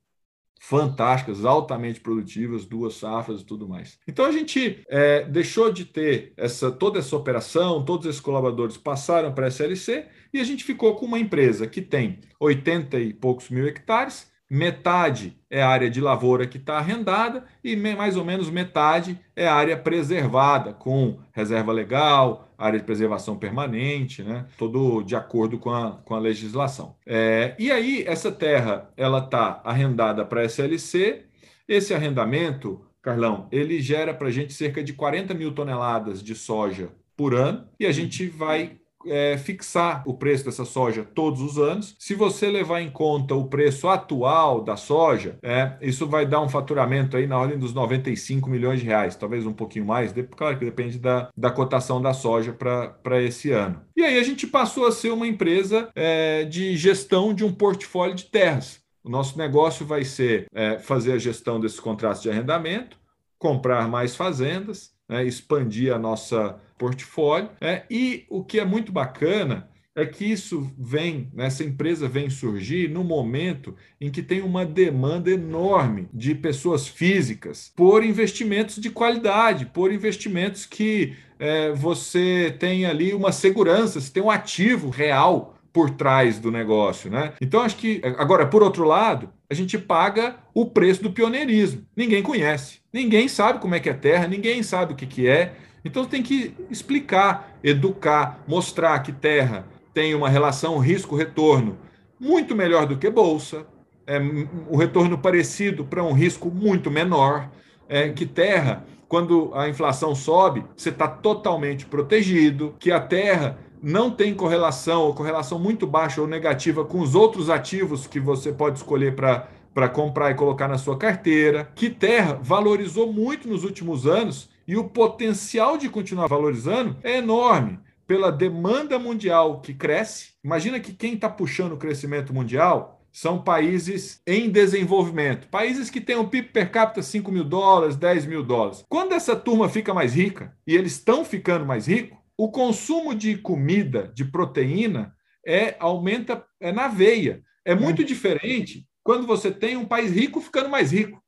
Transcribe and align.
fantásticas, 0.60 1.46
altamente 1.46 2.02
produtivas, 2.02 2.66
duas 2.66 2.96
safras 2.96 3.42
e 3.42 3.46
tudo 3.46 3.68
mais. 3.68 3.98
Então 4.08 4.26
a 4.26 4.32
gente 4.32 4.84
é, 4.90 5.24
deixou 5.24 5.72
de 5.72 5.86
ter 5.86 6.34
essa 6.36 6.70
toda 6.70 7.00
essa 7.00 7.16
operação, 7.16 7.84
todos 7.84 8.06
esses 8.06 8.22
colaboradores 8.22 8.78
passaram 8.78 9.34
para 9.34 9.46
a 9.46 9.48
SLC 9.48 10.06
e 10.34 10.40
a 10.40 10.44
gente 10.44 10.64
ficou 10.64 10.96
com 10.96 11.06
uma 11.06 11.18
empresa 11.18 11.66
que 11.66 11.82
tem 11.82 12.20
80 12.40 13.00
e 13.00 13.14
poucos 13.14 13.50
mil 13.50 13.66
hectares, 13.66 14.30
metade 14.50 15.38
é 15.50 15.62
área 15.62 15.90
de 15.90 16.02
lavoura 16.02 16.46
que 16.46 16.58
está 16.58 16.78
arrendada 16.78 17.46
e 17.64 17.76
mais 17.76 18.18
ou 18.18 18.26
menos 18.26 18.50
metade 18.50 19.20
é 19.36 19.48
área 19.48 19.78
preservada, 19.78 20.74
com 20.74 21.20
reserva 21.32 21.72
legal, 21.72 22.49
área 22.60 22.78
de 22.78 22.86
preservação 22.86 23.38
permanente, 23.38 24.22
né? 24.22 24.46
todo 24.58 25.02
de 25.02 25.16
acordo 25.16 25.58
com 25.58 25.72
a, 25.72 25.94
com 26.04 26.14
a 26.14 26.20
legislação. 26.20 26.96
É, 27.06 27.56
e 27.58 27.72
aí, 27.72 28.04
essa 28.06 28.32
terra 28.32 28.92
ela 28.98 29.20
está 29.20 29.62
arrendada 29.64 30.26
para 30.26 30.42
a 30.42 30.46
SLC, 30.46 31.26
esse 31.68 31.94
arrendamento, 31.94 32.86
Carlão, 33.02 33.48
ele 33.52 33.82
gera 33.82 34.14
para 34.14 34.28
a 34.28 34.32
gente 34.32 34.54
cerca 34.54 34.84
de 34.84 34.94
40 34.94 35.34
mil 35.34 35.54
toneladas 35.54 36.22
de 36.22 36.36
soja 36.36 36.90
por 37.16 37.34
ano 37.34 37.68
e 37.80 37.86
a 37.86 37.92
gente 37.92 38.28
vai 38.28 38.78
é, 39.10 39.38
fixar 39.38 40.04
o 40.06 40.14
preço 40.14 40.46
dessa 40.46 40.66
soja 40.66 41.04
todos 41.04 41.42
os 41.42 41.58
anos. 41.58 41.96
Se 42.00 42.14
você 42.16 42.48
levar 42.50 42.82
em 42.82 42.90
conta 42.90 43.36
o 43.36 43.48
preço 43.48 43.88
atual 43.88 44.62
da 44.62 44.78
soja, 44.78 45.38
é, 45.42 45.74
isso 45.82 46.08
vai 46.08 46.26
dar 46.26 46.42
um 46.42 46.50
faturamento 46.50 47.18
aí 47.18 47.28
na 47.28 47.38
ordem 47.38 47.58
dos 47.58 47.74
95 47.74 48.50
milhões 48.50 48.80
de 48.80 48.86
reais, 48.86 49.16
talvez 49.16 49.46
um 49.46 49.54
pouquinho 49.54 49.86
mais, 49.86 50.14
claro 50.36 50.58
que 50.58 50.66
depende 50.66 50.98
da, 50.98 51.30
da 51.36 51.52
cotação 51.52 52.02
da 52.02 52.14
soja 52.14 52.54
para 52.54 53.22
esse 53.22 53.52
ano. 53.52 53.82
E 53.96 54.04
aí 54.04 54.18
a 54.18 54.24
gente 54.24 54.48
passou 54.48 54.88
a 54.88 54.92
ser 54.92 55.12
uma 55.12 55.28
empresa 55.28 55.90
é, 55.96 56.46
de 56.46 56.76
gestão 56.78 57.34
de 57.34 57.44
um 57.44 57.52
portfólio 57.52 58.16
de 58.16 58.26
terras. 58.26 58.80
O 59.04 59.10
nosso 59.10 59.38
negócio 59.38 59.86
vai 59.86 60.04
ser 60.04 60.46
é, 60.54 60.78
fazer 60.78 61.14
a 61.14 61.18
gestão 61.18 61.60
desses 61.60 61.80
contratos 61.80 62.22
de 62.22 62.30
arrendamento, 62.30 62.98
comprar 63.38 63.88
mais 63.88 64.16
fazendas, 64.16 64.92
né, 65.08 65.26
expandir 65.26 65.94
a 65.94 65.98
nossa 65.98 66.60
portfólio. 66.80 67.50
Né, 67.62 67.84
e 67.92 68.26
o 68.30 68.44
que 68.44 68.60
é 68.60 68.66
muito 68.66 68.92
bacana 68.92 69.70
é 69.96 70.06
que 70.06 70.26
isso 70.26 70.72
vem, 70.78 71.30
né, 71.34 71.48
essa 71.48 71.64
empresa 71.64 72.08
vem 72.08 72.30
surgir 72.30 72.90
no 72.90 73.04
momento 73.04 73.76
em 74.00 74.10
que 74.10 74.24
tem 74.24 74.42
uma 74.42 74.66
demanda 74.66 75.30
enorme 75.30 76.08
de 76.14 76.34
pessoas 76.34 76.88
físicas 76.88 77.72
por 77.76 78.04
investimentos 78.04 78.78
de 78.78 78.90
qualidade, 78.90 79.66
por 79.66 79.92
investimentos 79.92 80.66
que 80.66 81.16
é, 81.38 81.72
você 81.72 82.56
tem 82.58 82.86
ali 82.86 83.14
uma 83.14 83.32
segurança, 83.32 84.00
você 84.00 84.12
tem 84.12 84.24
um 84.24 84.32
ativo 84.32 84.90
real 84.90 85.56
por 85.72 85.90
trás 85.92 86.40
do 86.40 86.52
negócio, 86.52 87.12
né? 87.12 87.34
Então 87.40 87.62
acho 87.62 87.76
que 87.76 88.02
agora 88.18 88.46
por 88.48 88.64
outro 88.64 88.84
lado 88.86 89.30
a 89.50 89.54
gente 89.54 89.78
paga 89.78 90.38
o 90.54 90.66
preço 90.66 91.02
do 91.04 91.12
pioneirismo. 91.12 91.86
Ninguém 91.96 92.24
conhece, 92.24 92.80
ninguém 92.92 93.28
sabe 93.28 93.60
como 93.60 93.76
é 93.76 93.80
que 93.80 93.90
é 93.90 93.94
terra, 93.94 94.28
ninguém 94.28 94.64
sabe 94.64 94.94
o 94.94 94.96
que 94.96 95.06
que 95.06 95.28
é. 95.28 95.54
Então 95.84 96.06
tem 96.06 96.22
que 96.22 96.56
explicar, 96.70 97.58
educar, 97.64 98.44
mostrar 98.48 99.00
que 99.00 99.12
terra 99.12 99.66
tem 99.94 100.14
uma 100.14 100.30
relação 100.30 100.78
risco-retorno 100.78 101.78
muito 102.20 102.56
melhor 102.56 102.86
do 102.86 102.98
que 102.98 103.10
bolsa, 103.10 103.66
é 104.06 104.20
um 104.20 104.76
retorno 104.76 105.18
parecido 105.18 105.86
para 105.86 106.04
um 106.04 106.14
risco 106.14 106.50
muito 106.50 106.90
menor, 106.90 107.50
é, 107.88 108.10
que 108.10 108.26
terra 108.26 108.86
quando 109.08 109.52
a 109.56 109.68
inflação 109.68 110.14
sobe, 110.14 110.64
você 110.76 110.90
está 110.90 111.08
totalmente 111.08 111.86
protegido, 111.86 112.76
que 112.80 112.92
a 112.92 113.00
terra 113.00 113.58
não 113.82 114.12
tem 114.12 114.36
correlação 114.36 115.04
ou 115.04 115.14
correlação 115.14 115.58
muito 115.58 115.88
baixa 115.88 116.22
ou 116.22 116.28
negativa 116.28 116.86
com 116.86 117.00
os 117.00 117.16
outros 117.16 117.50
ativos 117.50 118.06
que 118.06 118.20
você 118.20 118.52
pode 118.52 118.78
escolher 118.78 119.16
para 119.16 119.48
para 119.74 119.88
comprar 119.88 120.32
e 120.32 120.36
colocar 120.36 120.68
na 120.68 120.78
sua 120.78 120.98
carteira, 120.98 121.72
que 121.76 121.90
terra 121.90 122.38
valorizou 122.42 123.14
muito 123.14 123.48
nos 123.48 123.64
últimos 123.64 124.08
anos 124.08 124.50
e 124.70 124.78
o 124.78 124.84
potencial 124.84 125.80
de 125.80 125.90
continuar 125.90 126.28
valorizando 126.28 126.96
é 127.02 127.18
enorme 127.18 127.80
pela 128.06 128.32
demanda 128.32 129.00
mundial 129.00 129.62
que 129.62 129.74
cresce. 129.74 130.34
Imagina 130.44 130.80
que 130.80 130.94
quem 130.94 131.16
está 131.16 131.28
puxando 131.28 131.72
o 131.72 131.78
crescimento 131.78 132.32
mundial 132.32 133.04
são 133.12 133.42
países 133.42 134.22
em 134.28 134.48
desenvolvimento, 134.48 135.48
países 135.48 135.90
que 135.90 136.00
têm 136.00 136.18
um 136.18 136.30
PIB 136.30 136.50
per 136.50 136.70
capita 136.70 137.02
5 137.02 137.32
mil 137.32 137.44
dólares, 137.44 137.96
10 137.96 138.28
mil 138.28 138.44
dólares. 138.44 138.86
Quando 138.88 139.14
essa 139.14 139.36
turma 139.36 139.68
fica 139.68 139.92
mais 139.92 140.14
rica, 140.14 140.56
e 140.68 140.76
eles 140.76 140.92
estão 140.92 141.26
ficando 141.26 141.66
mais 141.66 141.88
ricos, 141.88 142.20
o 142.38 142.52
consumo 142.52 143.16
de 143.16 143.38
comida, 143.40 144.12
de 144.14 144.24
proteína, 144.24 145.16
é 145.44 145.76
aumenta 145.80 146.46
é 146.60 146.72
na 146.72 146.88
veia. 146.88 147.42
É 147.66 147.74
muito 147.74 148.04
diferente 148.04 148.86
quando 149.04 149.26
você 149.26 149.50
tem 149.50 149.76
um 149.76 149.86
país 149.86 150.12
rico 150.12 150.40
ficando 150.40 150.70
mais 150.70 150.92
rico. 150.92 151.20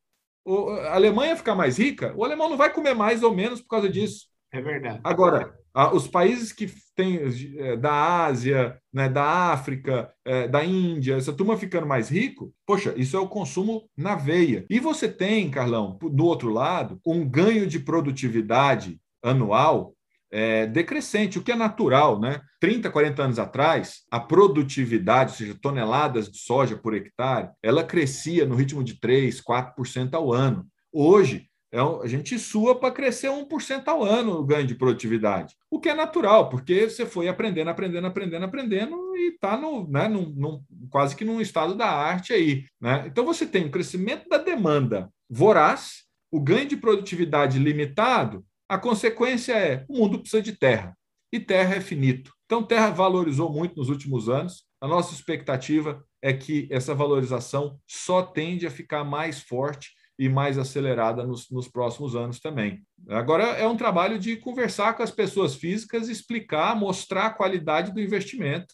A 0.46 0.96
Alemanha 0.96 1.36
ficar 1.36 1.56
mais 1.56 1.78
rica, 1.78 2.14
o 2.16 2.24
alemão 2.24 2.50
não 2.50 2.58
vai 2.58 2.72
comer 2.72 2.94
mais 2.94 3.24
ou 3.24 3.34
menos 3.34 3.62
por 3.62 3.68
causa 3.68 3.90
disso. 3.90 4.28
É 4.52 4.62
verdade. 4.62 5.00
Agora, 5.04 5.54
os 5.94 6.08
países 6.08 6.52
que 6.52 6.70
têm 6.94 7.20
é, 7.58 7.78
da 7.78 8.26
Ásia, 8.26 8.78
né, 8.94 9.08
da 9.08 9.24
África, 9.24 10.12
é, 10.26 10.48
da 10.48 10.64
Índia, 10.64 11.16
essa 11.16 11.32
turma 11.32 11.58
ficando 11.58 11.88
mais 11.88 12.10
rico, 12.10 12.54
poxa, 12.66 12.94
isso 12.98 13.16
é 13.16 13.20
o 13.20 13.30
consumo 13.30 13.90
na 13.96 14.16
veia. 14.16 14.66
E 14.70 14.80
você 14.80 15.08
tem, 15.08 15.50
Carlão, 15.50 15.98
do 16.02 16.26
outro 16.26 16.50
lado, 16.50 17.00
um 17.06 17.28
ganho 17.28 17.66
de 17.66 17.80
produtividade 17.80 19.00
anual 19.24 19.94
é, 20.32 20.66
decrescente, 20.66 21.38
o 21.38 21.44
que 21.44 21.52
é 21.52 21.56
natural, 21.56 22.20
né? 22.20 22.42
30, 22.60 22.90
40 22.90 23.24
anos 23.24 23.40
atrás, 23.40 24.04
a 24.10 24.20
produtividade, 24.20 25.32
ou 25.32 25.38
seja, 25.38 25.60
toneladas 25.62 26.30
de 26.30 26.38
soja 26.38 26.78
por 26.78 26.94
hectare, 26.94 27.50
ela 27.62 27.84
crescia 27.84 28.46
no 28.46 28.56
ritmo 28.56 28.84
de 28.84 29.00
3, 29.00 29.42
4% 29.42 30.14
ao 30.14 30.32
ano. 30.32 30.66
Hoje, 30.92 31.48
é, 31.74 31.80
a 31.80 32.08
gente 32.08 32.38
sua 32.38 32.76
para 32.76 32.94
crescer 32.94 33.30
1% 33.30 33.88
ao 33.88 34.04
ano 34.04 34.34
o 34.34 34.44
ganho 34.44 34.68
de 34.68 34.76
produtividade. 34.76 35.56
O 35.70 35.80
que 35.80 35.88
é 35.88 35.94
natural, 35.94 36.50
porque 36.50 36.90
você 36.90 37.06
foi 37.06 37.30
aprendendo, 37.30 37.70
aprendendo, 37.70 38.08
aprendendo, 38.08 38.46
aprendendo 38.46 39.16
e 39.16 39.30
está 39.34 39.58
né, 39.88 40.08
num, 40.10 40.30
num, 40.36 40.64
quase 40.90 41.16
que 41.16 41.24
num 41.24 41.40
estado 41.40 41.74
da 41.74 41.90
arte 41.90 42.34
aí. 42.34 42.66
Né? 42.80 43.06
Então 43.08 43.26
você 43.26 43.46
tem 43.46 43.66
um 43.66 43.72
crescimento 43.72 44.28
da 44.28 44.38
demanda 44.38 45.10
voraz, 45.30 46.04
o 46.30 46.42
ganho 46.42 46.68
de 46.68 46.76
produtividade 46.76 47.58
limitado, 47.58 48.46
a 48.72 48.78
consequência 48.78 49.52
é 49.52 49.86
o 49.90 49.98
mundo 49.98 50.20
precisa 50.20 50.42
de 50.42 50.54
terra. 50.54 50.98
E 51.30 51.42
terra 51.42 51.76
é 51.76 51.82
finito. 51.82 52.32
Então, 52.46 52.64
terra 52.64 52.90
valorizou 52.90 53.52
muito 53.52 53.76
nos 53.76 53.90
últimos 53.90 54.30
anos. 54.30 54.64
A 54.80 54.88
nossa 54.88 55.14
expectativa 55.14 56.02
é 56.22 56.32
que 56.32 56.70
essa 56.72 56.96
valorização 56.96 57.78
só 57.86 58.24
tende 58.24 58.66
a 58.66 58.72
ficar 58.72 59.04
mais 59.04 59.42
forte 59.42 59.90
e 60.18 60.30
mais 60.30 60.58
acelerada 60.58 61.26
nos, 61.26 61.50
nos, 61.52 61.68
próximos 61.68 62.16
anos 62.16 62.40
também. 62.40 62.82
Agora 63.10 63.44
é 63.44 63.68
um 63.68 63.76
trabalho 63.76 64.18
de 64.18 64.38
conversar 64.38 64.94
com 64.94 65.04
as 65.04 65.12
pessoas 65.12 65.54
físicas, 65.54 66.08
explicar, 66.08 66.74
mostrar 66.74 67.26
a 67.26 67.34
qualidade 67.34 67.94
do 67.94 68.00
investimento. 68.00 68.74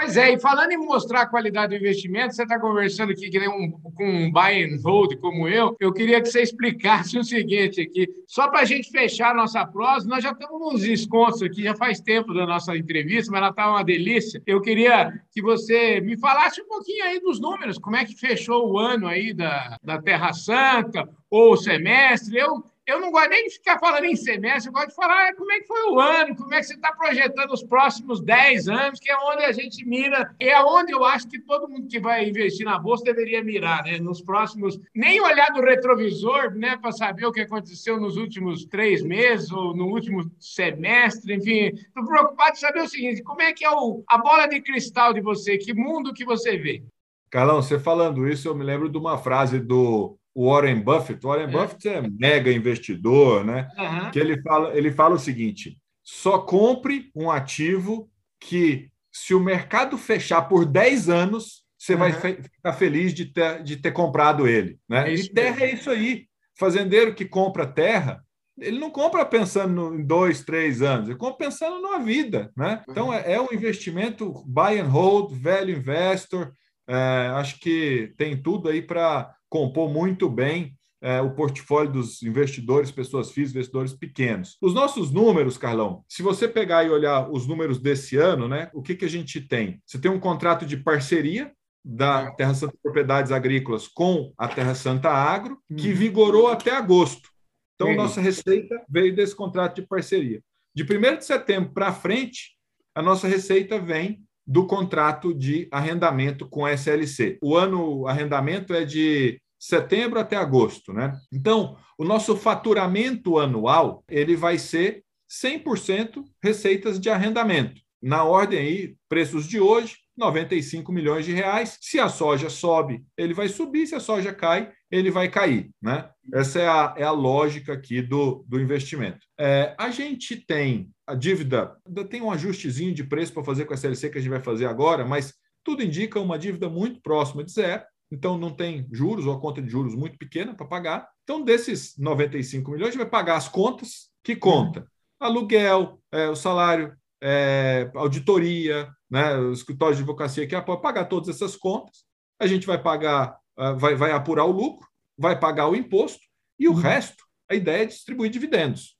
Pois 0.00 0.16
é, 0.16 0.32
e 0.32 0.38
falando 0.38 0.70
em 0.70 0.76
mostrar 0.76 1.22
a 1.22 1.26
qualidade 1.26 1.76
do 1.76 1.80
investimento, 1.80 2.32
você 2.32 2.44
está 2.44 2.56
conversando 2.60 3.10
aqui 3.10 3.28
que 3.28 3.36
nem 3.40 3.48
um, 3.48 3.72
com 3.72 4.08
um 4.08 4.30
buy 4.30 4.62
and 4.62 4.80
hold 4.84 5.16
como 5.16 5.48
eu, 5.48 5.76
eu 5.80 5.92
queria 5.92 6.20
que 6.20 6.28
você 6.28 6.40
explicasse 6.40 7.18
o 7.18 7.24
seguinte 7.24 7.80
aqui, 7.80 8.06
só 8.24 8.48
para 8.48 8.60
a 8.60 8.64
gente 8.64 8.92
fechar 8.92 9.32
a 9.32 9.34
nossa 9.34 9.66
prosa, 9.66 10.06
nós 10.06 10.22
já 10.22 10.30
estamos 10.30 10.72
nos 10.72 10.82
descontos 10.82 11.42
aqui, 11.42 11.64
já 11.64 11.74
faz 11.74 12.00
tempo 12.00 12.32
da 12.32 12.46
nossa 12.46 12.76
entrevista, 12.76 13.32
mas 13.32 13.40
ela 13.40 13.50
está 13.50 13.68
uma 13.68 13.82
delícia. 13.82 14.40
Eu 14.46 14.60
queria 14.60 15.12
que 15.32 15.42
você 15.42 16.00
me 16.00 16.16
falasse 16.16 16.62
um 16.62 16.68
pouquinho 16.68 17.04
aí 17.04 17.18
dos 17.18 17.40
números, 17.40 17.76
como 17.76 17.96
é 17.96 18.04
que 18.04 18.14
fechou 18.14 18.70
o 18.70 18.78
ano 18.78 19.08
aí 19.08 19.34
da, 19.34 19.76
da 19.82 20.00
Terra 20.00 20.32
Santa, 20.32 21.08
ou 21.28 21.54
o 21.54 21.56
semestre. 21.56 22.38
Eu, 22.38 22.62
eu 22.88 22.98
não 22.98 23.10
gosto 23.10 23.28
nem 23.28 23.46
de 23.46 23.54
ficar 23.54 23.78
falando 23.78 24.06
em 24.06 24.16
semestre, 24.16 24.70
eu 24.70 24.72
gosto 24.72 24.88
de 24.88 24.94
falar 24.94 25.34
como 25.34 25.52
é 25.52 25.60
que 25.60 25.66
foi 25.66 25.90
o 25.90 26.00
ano, 26.00 26.34
como 26.34 26.54
é 26.54 26.58
que 26.58 26.64
você 26.64 26.74
está 26.74 26.90
projetando 26.90 27.52
os 27.52 27.62
próximos 27.62 28.18
10 28.22 28.66
anos, 28.68 28.98
que 28.98 29.10
é 29.10 29.16
onde 29.18 29.44
a 29.44 29.52
gente 29.52 29.84
mira, 29.84 30.34
é 30.40 30.58
onde 30.62 30.92
eu 30.92 31.04
acho 31.04 31.28
que 31.28 31.38
todo 31.38 31.68
mundo 31.68 31.86
que 31.86 32.00
vai 32.00 32.26
investir 32.26 32.64
na 32.64 32.78
Bolsa 32.78 33.04
deveria 33.04 33.44
mirar, 33.44 33.84
né? 33.84 33.98
Nos 33.98 34.22
próximos, 34.22 34.80
nem 34.94 35.20
olhar 35.20 35.52
no 35.52 35.60
retrovisor, 35.60 36.54
né, 36.54 36.78
para 36.78 36.90
saber 36.90 37.26
o 37.26 37.32
que 37.32 37.42
aconteceu 37.42 38.00
nos 38.00 38.16
últimos 38.16 38.64
três 38.64 39.02
meses 39.02 39.52
ou 39.52 39.76
no 39.76 39.88
último 39.88 40.24
semestre, 40.40 41.34
enfim. 41.34 41.66
Estou 41.74 42.06
preocupado 42.06 42.52
de 42.52 42.60
saber 42.60 42.80
o 42.80 42.88
seguinte: 42.88 43.22
como 43.22 43.42
é 43.42 43.52
que 43.52 43.66
é 43.66 43.70
o, 43.70 44.02
a 44.08 44.16
bola 44.16 44.46
de 44.46 44.62
cristal 44.62 45.12
de 45.12 45.20
você, 45.20 45.58
que 45.58 45.74
mundo 45.74 46.14
que 46.14 46.24
você 46.24 46.56
vê? 46.56 46.82
Carlão, 47.30 47.60
você 47.60 47.78
falando 47.78 48.26
isso, 48.26 48.48
eu 48.48 48.54
me 48.54 48.64
lembro 48.64 48.88
de 48.88 48.96
uma 48.96 49.18
frase 49.18 49.60
do 49.60 50.17
o 50.34 50.50
Warren 50.50 50.80
Buffett. 50.80 51.24
O 51.24 51.28
Warren 51.28 51.48
é. 51.48 51.50
Buffett 51.50 51.88
é 51.88 52.02
mega 52.02 52.52
investidor, 52.52 53.44
né? 53.44 53.68
Uhum. 53.76 54.10
Que 54.10 54.18
ele 54.18 54.40
fala, 54.42 54.76
ele 54.76 54.92
fala 54.92 55.14
o 55.14 55.18
seguinte: 55.18 55.78
só 56.02 56.38
compre 56.38 57.10
um 57.14 57.30
ativo 57.30 58.10
que, 58.40 58.90
se 59.12 59.34
o 59.34 59.40
mercado 59.40 59.98
fechar 59.98 60.42
por 60.42 60.64
10 60.64 61.08
anos, 61.08 61.64
você 61.78 61.92
uhum. 61.92 61.98
vai 61.98 62.12
ficar 62.12 62.72
feliz 62.72 63.12
de 63.14 63.26
ter, 63.26 63.62
de 63.62 63.76
ter 63.76 63.92
comprado 63.92 64.46
ele. 64.46 64.78
Né? 64.88 65.10
É 65.10 65.14
e 65.14 65.28
terra 65.28 65.56
mesmo. 65.56 65.64
é 65.64 65.72
isso 65.72 65.90
aí. 65.90 66.26
Fazendeiro 66.58 67.14
que 67.14 67.24
compra 67.24 67.66
terra, 67.66 68.20
ele 68.60 68.78
não 68.78 68.90
compra 68.90 69.24
pensando 69.24 69.94
em 69.94 70.04
dois, 70.04 70.42
três 70.42 70.82
anos, 70.82 71.08
ele 71.08 71.18
compra 71.18 71.46
pensando 71.46 71.80
na 71.80 71.98
vida. 71.98 72.50
Né? 72.56 72.82
Então, 72.88 73.12
é, 73.12 73.34
é 73.34 73.40
um 73.40 73.52
investimento 73.52 74.42
buy 74.46 74.78
and 74.78 74.88
hold, 74.88 75.32
velho 75.32 75.76
investor. 75.76 76.52
É, 76.88 77.30
acho 77.34 77.60
que 77.60 78.12
tem 78.16 78.40
tudo 78.40 78.68
aí 78.68 78.82
para 78.82 79.32
compor 79.48 79.90
muito 79.90 80.28
bem 80.28 80.76
é, 81.00 81.20
o 81.20 81.30
portfólio 81.30 81.92
dos 81.92 82.22
investidores, 82.22 82.90
pessoas 82.90 83.30
físicas, 83.30 83.54
investidores 83.54 83.92
pequenos. 83.92 84.56
Os 84.60 84.74
nossos 84.74 85.10
números, 85.10 85.56
Carlão, 85.56 86.04
se 86.08 86.22
você 86.22 86.48
pegar 86.48 86.84
e 86.84 86.90
olhar 86.90 87.30
os 87.30 87.46
números 87.46 87.80
desse 87.80 88.16
ano, 88.16 88.48
né, 88.48 88.70
o 88.74 88.82
que, 88.82 88.94
que 88.94 89.04
a 89.04 89.10
gente 89.10 89.40
tem? 89.40 89.80
Você 89.86 89.98
tem 89.98 90.10
um 90.10 90.20
contrato 90.20 90.66
de 90.66 90.76
parceria 90.76 91.52
da 91.84 92.32
Terra 92.32 92.54
Santa 92.54 92.76
Propriedades 92.82 93.32
Agrícolas 93.32 93.86
com 93.86 94.32
a 94.36 94.48
Terra 94.48 94.74
Santa 94.74 95.08
Agro, 95.08 95.58
que 95.76 95.90
uhum. 95.90 95.94
vigorou 95.94 96.48
até 96.48 96.72
agosto. 96.72 97.28
Então, 97.74 97.94
nossa 97.94 98.20
receita 98.20 98.84
veio 98.88 99.14
desse 99.14 99.36
contrato 99.36 99.76
de 99.76 99.86
parceria. 99.86 100.42
De 100.74 100.82
1 100.82 101.18
de 101.18 101.24
setembro 101.24 101.72
para 101.72 101.92
frente, 101.92 102.56
a 102.94 103.00
nossa 103.00 103.28
receita 103.28 103.78
vem 103.78 104.20
do 104.48 104.66
contrato 104.66 105.34
de 105.34 105.68
arrendamento 105.70 106.48
com 106.48 106.64
a 106.64 106.72
SLC. 106.72 107.38
O 107.42 107.54
ano 107.54 108.06
arrendamento 108.06 108.72
é 108.72 108.82
de 108.82 109.38
setembro 109.60 110.18
até 110.18 110.36
agosto, 110.36 110.90
né? 110.90 111.20
Então, 111.30 111.76
o 111.98 112.04
nosso 112.04 112.34
faturamento 112.34 113.38
anual, 113.38 114.02
ele 114.08 114.34
vai 114.34 114.56
ser 114.56 115.04
100% 115.30 116.24
receitas 116.42 116.98
de 116.98 117.10
arrendamento. 117.10 117.82
Na 118.00 118.24
ordem 118.24 118.58
aí, 118.58 118.96
preços 119.08 119.46
de 119.46 119.60
hoje, 119.60 119.96
95 120.16 120.92
milhões 120.92 121.24
de 121.24 121.32
reais. 121.32 121.78
Se 121.80 121.98
a 121.98 122.08
soja 122.08 122.50
sobe, 122.50 123.04
ele 123.16 123.32
vai 123.32 123.48
subir, 123.48 123.86
se 123.86 123.94
a 123.94 124.00
soja 124.00 124.34
cai, 124.34 124.70
ele 124.90 125.10
vai 125.10 125.28
cair. 125.28 125.70
Né? 125.80 126.08
Essa 126.34 126.60
é 126.60 126.68
a, 126.68 126.94
é 126.96 127.04
a 127.04 127.12
lógica 127.12 127.72
aqui 127.72 128.02
do, 128.02 128.44
do 128.48 128.60
investimento. 128.60 129.20
É, 129.38 129.74
a 129.78 129.90
gente 129.90 130.36
tem 130.36 130.90
a 131.06 131.14
dívida, 131.14 131.76
ainda 131.86 132.04
tem 132.04 132.20
um 132.20 132.30
ajustezinho 132.30 132.92
de 132.92 133.04
preço 133.04 133.32
para 133.32 133.44
fazer 133.44 133.64
com 133.64 133.72
a 133.72 133.76
SLC 133.76 134.10
que 134.10 134.18
a 134.18 134.20
gente 134.20 134.30
vai 134.30 134.42
fazer 134.42 134.66
agora, 134.66 135.04
mas 135.04 135.32
tudo 135.64 135.82
indica 135.82 136.20
uma 136.20 136.38
dívida 136.38 136.68
muito 136.68 137.00
próxima 137.00 137.44
de 137.44 137.52
zero. 137.52 137.82
Então, 138.10 138.38
não 138.38 138.50
tem 138.50 138.88
juros 138.90 139.26
ou 139.26 139.34
a 139.34 139.40
conta 139.40 139.60
de 139.60 139.70
juros 139.70 139.94
muito 139.94 140.16
pequena 140.16 140.54
para 140.54 140.66
pagar. 140.66 141.08
Então, 141.24 141.44
desses 141.44 141.94
95 141.98 142.70
milhões, 142.70 142.88
a 142.88 142.90
gente 142.92 143.02
vai 143.02 143.10
pagar 143.10 143.36
as 143.36 143.48
contas. 143.48 144.08
Que 144.24 144.34
conta? 144.34 144.86
Aluguel, 145.20 146.00
é, 146.10 146.28
o 146.28 146.36
salário, 146.36 146.96
é, 147.22 147.90
auditoria, 147.94 148.88
né, 149.10 149.40
escritório 149.52 149.96
de 149.96 150.02
advocacia 150.02 150.46
que 150.46 150.60
pode 150.62 150.82
pagar 150.82 151.06
todas 151.06 151.28
essas 151.28 151.56
contas. 151.56 152.04
A 152.40 152.46
gente 152.46 152.66
vai 152.66 152.80
pagar 152.80 153.38
ah, 153.58 153.72
vai, 153.72 153.96
vai 153.96 154.12
apurar 154.12 154.44
o 154.44 154.52
lucro, 154.52 154.86
vai 155.18 155.38
pagar 155.38 155.68
o 155.68 155.74
imposto 155.74 156.20
e 156.60 156.68
o 156.68 156.72
uhum. 156.72 156.78
resto, 156.78 157.24
a 157.50 157.56
ideia 157.56 157.82
é 157.82 157.86
distribuir 157.86 158.30
dividendos. 158.30 158.96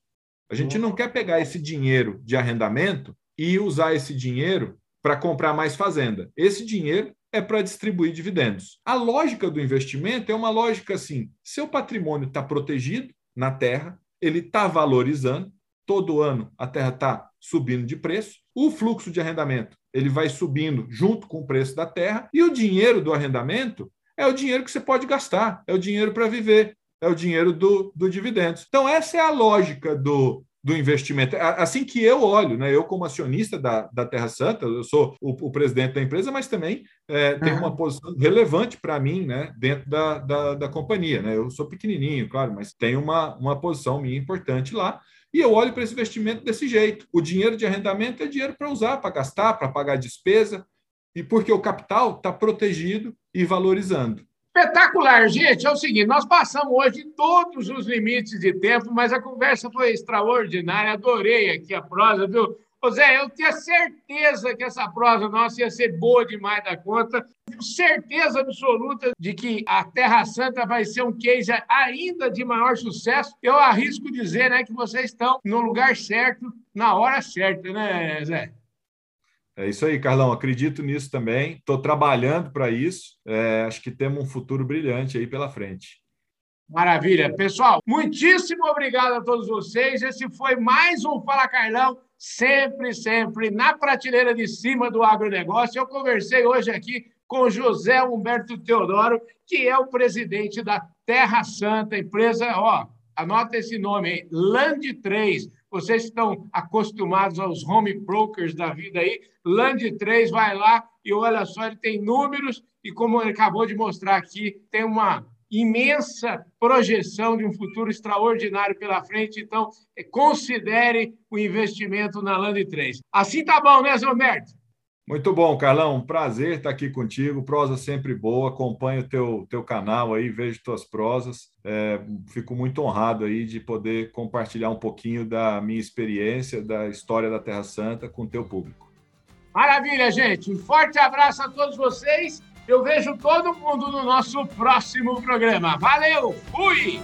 A 0.50 0.54
gente 0.54 0.76
uhum. 0.76 0.82
não 0.82 0.94
quer 0.94 1.12
pegar 1.12 1.40
esse 1.40 1.60
dinheiro 1.60 2.20
de 2.24 2.36
arrendamento 2.36 3.16
e 3.38 3.56
usar 3.60 3.94
esse 3.94 4.12
dinheiro 4.12 4.76
para 5.00 5.16
comprar 5.16 5.54
mais 5.54 5.76
fazenda. 5.76 6.28
Esse 6.36 6.64
dinheiro 6.64 7.14
é 7.32 7.40
para 7.40 7.62
distribuir 7.62 8.12
dividendos. 8.12 8.80
A 8.84 8.94
lógica 8.94 9.48
do 9.48 9.60
investimento 9.60 10.32
é 10.32 10.34
uma 10.34 10.50
lógica 10.50 10.94
assim: 10.94 11.30
seu 11.44 11.68
patrimônio 11.68 12.26
está 12.26 12.42
protegido 12.42 13.14
na 13.36 13.52
terra, 13.52 13.96
ele 14.20 14.40
está 14.40 14.66
valorizando, 14.66 15.52
todo 15.88 16.22
ano 16.22 16.52
a 16.58 16.66
terra 16.66 16.90
está 16.90 17.30
subindo 17.40 17.86
de 17.86 17.96
preço, 17.96 18.36
o 18.54 18.70
fluxo 18.70 19.10
de 19.10 19.20
arrendamento 19.20 19.76
ele 19.92 20.08
vai 20.08 20.28
subindo 20.28 20.86
junto 20.90 21.26
com 21.26 21.38
o 21.40 21.46
preço 21.46 21.74
da 21.74 21.86
terra 21.86 22.28
e 22.32 22.42
o 22.42 22.52
dinheiro 22.52 23.00
do 23.00 23.12
arrendamento 23.12 23.90
é 24.16 24.26
o 24.26 24.32
dinheiro 24.32 24.64
que 24.64 24.70
você 24.70 24.80
pode 24.80 25.06
gastar, 25.06 25.62
é 25.66 25.72
o 25.72 25.78
dinheiro 25.78 26.12
para 26.12 26.28
viver, 26.28 26.76
é 27.00 27.08
o 27.08 27.14
dinheiro 27.14 27.52
do, 27.52 27.92
do 27.96 28.10
dividendos. 28.10 28.66
Então, 28.68 28.88
essa 28.88 29.16
é 29.16 29.20
a 29.20 29.30
lógica 29.30 29.96
do, 29.96 30.44
do 30.62 30.76
investimento. 30.76 31.36
Assim 31.36 31.84
que 31.84 32.02
eu 32.02 32.22
olho, 32.22 32.58
né? 32.58 32.74
eu 32.74 32.82
como 32.82 33.04
acionista 33.04 33.58
da, 33.58 33.88
da 33.92 34.04
Terra 34.04 34.28
Santa, 34.28 34.66
eu 34.66 34.82
sou 34.82 35.16
o, 35.20 35.30
o 35.46 35.52
presidente 35.52 35.94
da 35.94 36.02
empresa, 36.02 36.32
mas 36.32 36.48
também 36.48 36.82
é, 37.08 37.34
uhum. 37.34 37.40
tenho 37.40 37.58
uma 37.58 37.76
posição 37.76 38.14
relevante 38.18 38.76
para 38.80 38.98
mim 38.98 39.24
né? 39.24 39.52
dentro 39.56 39.88
da, 39.88 40.18
da, 40.18 40.54
da, 40.54 40.68
companhia. 40.68 41.22
Né? 41.22 41.36
Eu 41.36 41.48
sou 41.50 41.68
pequenininho, 41.68 42.28
claro, 42.28 42.52
mas 42.52 42.72
tenho 42.72 43.00
uma, 43.00 43.36
uma 43.36 43.60
posição 43.60 44.00
minha 44.00 44.18
importante 44.18 44.74
lá. 44.74 45.00
E 45.32 45.40
eu 45.40 45.52
olho 45.52 45.72
para 45.72 45.82
esse 45.82 45.92
investimento 45.92 46.44
desse 46.44 46.66
jeito. 46.66 47.06
O 47.12 47.20
dinheiro 47.20 47.56
de 47.56 47.66
arrendamento 47.66 48.22
é 48.22 48.26
dinheiro 48.26 48.54
para 48.56 48.70
usar, 48.70 48.96
para 48.98 49.10
gastar, 49.10 49.54
para 49.54 49.68
pagar 49.68 49.96
despesa. 49.96 50.66
e 51.14 51.22
porque 51.22 51.50
o 51.50 51.60
capital 51.60 52.16
está 52.16 52.32
protegido 52.32 53.16
e 53.34 53.44
valorizando. 53.44 54.24
Espetacular, 54.56 55.28
gente. 55.28 55.66
É 55.66 55.70
o 55.70 55.76
seguinte: 55.76 56.06
nós 56.06 56.24
passamos 56.24 56.72
hoje 56.72 57.04
todos 57.16 57.68
os 57.68 57.86
limites 57.86 58.38
de 58.38 58.52
tempo, 58.52 58.92
mas 58.92 59.12
a 59.12 59.20
conversa 59.20 59.70
foi 59.70 59.90
extraordinária. 59.90 60.92
Adorei 60.92 61.50
aqui 61.50 61.74
a 61.74 61.82
prosa, 61.82 62.26
viu? 62.26 62.56
Ô 62.80 62.90
Zé, 62.92 63.20
eu 63.20 63.28
tinha 63.28 63.50
certeza 63.50 64.54
que 64.54 64.62
essa 64.62 64.88
prosa 64.88 65.28
nossa 65.28 65.60
ia 65.60 65.70
ser 65.70 65.98
boa 65.98 66.24
demais 66.24 66.62
da 66.62 66.76
conta. 66.76 67.26
Tenho 67.44 67.60
certeza 67.60 68.40
absoluta 68.40 69.10
de 69.18 69.34
que 69.34 69.64
a 69.66 69.82
Terra 69.84 70.24
Santa 70.24 70.64
vai 70.64 70.84
ser 70.84 71.02
um 71.02 71.12
case 71.12 71.50
ainda 71.68 72.30
de 72.30 72.44
maior 72.44 72.76
sucesso. 72.76 73.34
Eu 73.42 73.56
arrisco 73.56 74.12
dizer 74.12 74.50
né, 74.50 74.62
que 74.62 74.72
vocês 74.72 75.06
estão 75.06 75.40
no 75.44 75.60
lugar 75.60 75.96
certo, 75.96 76.52
na 76.72 76.94
hora 76.94 77.20
certa, 77.20 77.72
né, 77.72 78.24
Zé? 78.24 78.52
É 79.56 79.68
isso 79.68 79.84
aí, 79.84 79.98
Carlão. 79.98 80.30
Acredito 80.30 80.80
nisso 80.80 81.10
também. 81.10 81.54
Estou 81.54 81.82
trabalhando 81.82 82.52
para 82.52 82.70
isso. 82.70 83.18
É, 83.26 83.64
acho 83.66 83.82
que 83.82 83.90
temos 83.90 84.22
um 84.22 84.26
futuro 84.26 84.64
brilhante 84.64 85.18
aí 85.18 85.26
pela 85.26 85.50
frente. 85.50 86.00
Maravilha. 86.68 87.34
Pessoal, 87.34 87.82
muitíssimo 87.84 88.66
obrigado 88.66 89.14
a 89.14 89.20
todos 89.20 89.48
vocês. 89.48 90.00
Esse 90.00 90.30
foi 90.30 90.54
mais 90.54 91.04
um 91.04 91.20
Fala 91.22 91.48
Carlão, 91.48 91.98
sempre, 92.18 92.92
sempre 92.92 93.50
na 93.50 93.76
prateleira 93.78 94.34
de 94.34 94.46
cima 94.48 94.90
do 94.90 95.02
agronegócio. 95.02 95.78
Eu 95.78 95.86
conversei 95.86 96.44
hoje 96.44 96.70
aqui 96.70 97.06
com 97.26 97.48
José 97.48 98.02
Humberto 98.02 98.58
Teodoro, 98.58 99.20
que 99.46 99.68
é 99.68 99.78
o 99.78 99.86
presidente 99.86 100.62
da 100.62 100.84
Terra 101.06 101.44
Santa, 101.44 101.96
empresa, 101.96 102.46
ó, 102.56 102.86
anota 103.14 103.56
esse 103.56 103.78
nome 103.78 104.10
aí, 104.10 104.28
Land 104.30 104.94
3 104.94 105.48
vocês 105.70 106.04
estão 106.04 106.48
acostumados 106.52 107.38
aos 107.38 107.62
home 107.64 107.92
brokers 107.94 108.54
da 108.54 108.72
vida 108.72 109.00
aí. 109.00 109.20
Land 109.44 109.98
3 109.98 110.30
vai 110.30 110.56
lá 110.56 110.84
e 111.04 111.12
olha 111.12 111.44
só, 111.44 111.66
ele 111.66 111.76
tem 111.76 112.00
números 112.00 112.62
e, 112.82 112.90
como 112.92 113.20
ele 113.20 113.32
acabou 113.32 113.66
de 113.66 113.74
mostrar 113.74 114.16
aqui, 114.16 114.62
tem 114.70 114.84
uma 114.84 115.26
imensa 115.50 116.44
projeção 116.60 117.36
de 117.36 117.44
um 117.44 117.52
futuro 117.52 117.90
extraordinário 117.90 118.78
pela 118.78 119.04
frente. 119.04 119.40
Então, 119.40 119.70
considere 120.10 121.14
o 121.30 121.38
investimento 121.38 122.22
na 122.22 122.36
Land 122.36 122.64
3. 122.66 123.00
Assim 123.12 123.44
tá 123.44 123.60
bom, 123.60 123.82
né, 123.82 123.96
Zé 123.96 124.06
Roberto? 124.06 124.58
Muito 125.08 125.32
bom, 125.32 125.56
Carlão. 125.56 125.96
Um 125.96 126.04
prazer 126.04 126.58
estar 126.58 126.68
aqui 126.68 126.90
contigo. 126.90 127.42
Prosa 127.42 127.78
sempre 127.78 128.14
boa. 128.14 128.50
Acompanho 128.50 129.00
o 129.00 129.08
teu, 129.08 129.46
teu 129.48 129.64
canal 129.64 130.12
aí, 130.12 130.28
vejo 130.28 130.62
tuas 130.62 130.84
prosas. 130.84 131.48
É, 131.64 131.98
fico 132.28 132.54
muito 132.54 132.82
honrado 132.82 133.24
aí 133.24 133.46
de 133.46 133.58
poder 133.58 134.12
compartilhar 134.12 134.68
um 134.68 134.78
pouquinho 134.78 135.24
da 135.24 135.62
minha 135.62 135.80
experiência, 135.80 136.60
da 136.60 136.88
história 136.88 137.30
da 137.30 137.38
Terra 137.38 137.64
Santa 137.64 138.06
com 138.06 138.24
o 138.24 138.28
teu 138.28 138.44
público. 138.44 138.92
Maravilha, 139.54 140.10
gente. 140.10 140.52
Um 140.52 140.58
forte 140.58 140.98
abraço 140.98 141.42
a 141.42 141.48
todos 141.48 141.78
vocês. 141.78 142.42
Eu 142.68 142.82
vejo 142.82 143.16
todo 143.16 143.54
mundo 143.54 143.90
no 143.90 144.04
nosso 144.04 144.44
próximo 144.48 145.22
programa. 145.22 145.78
Valeu! 145.78 146.36
Fui! 146.54 147.00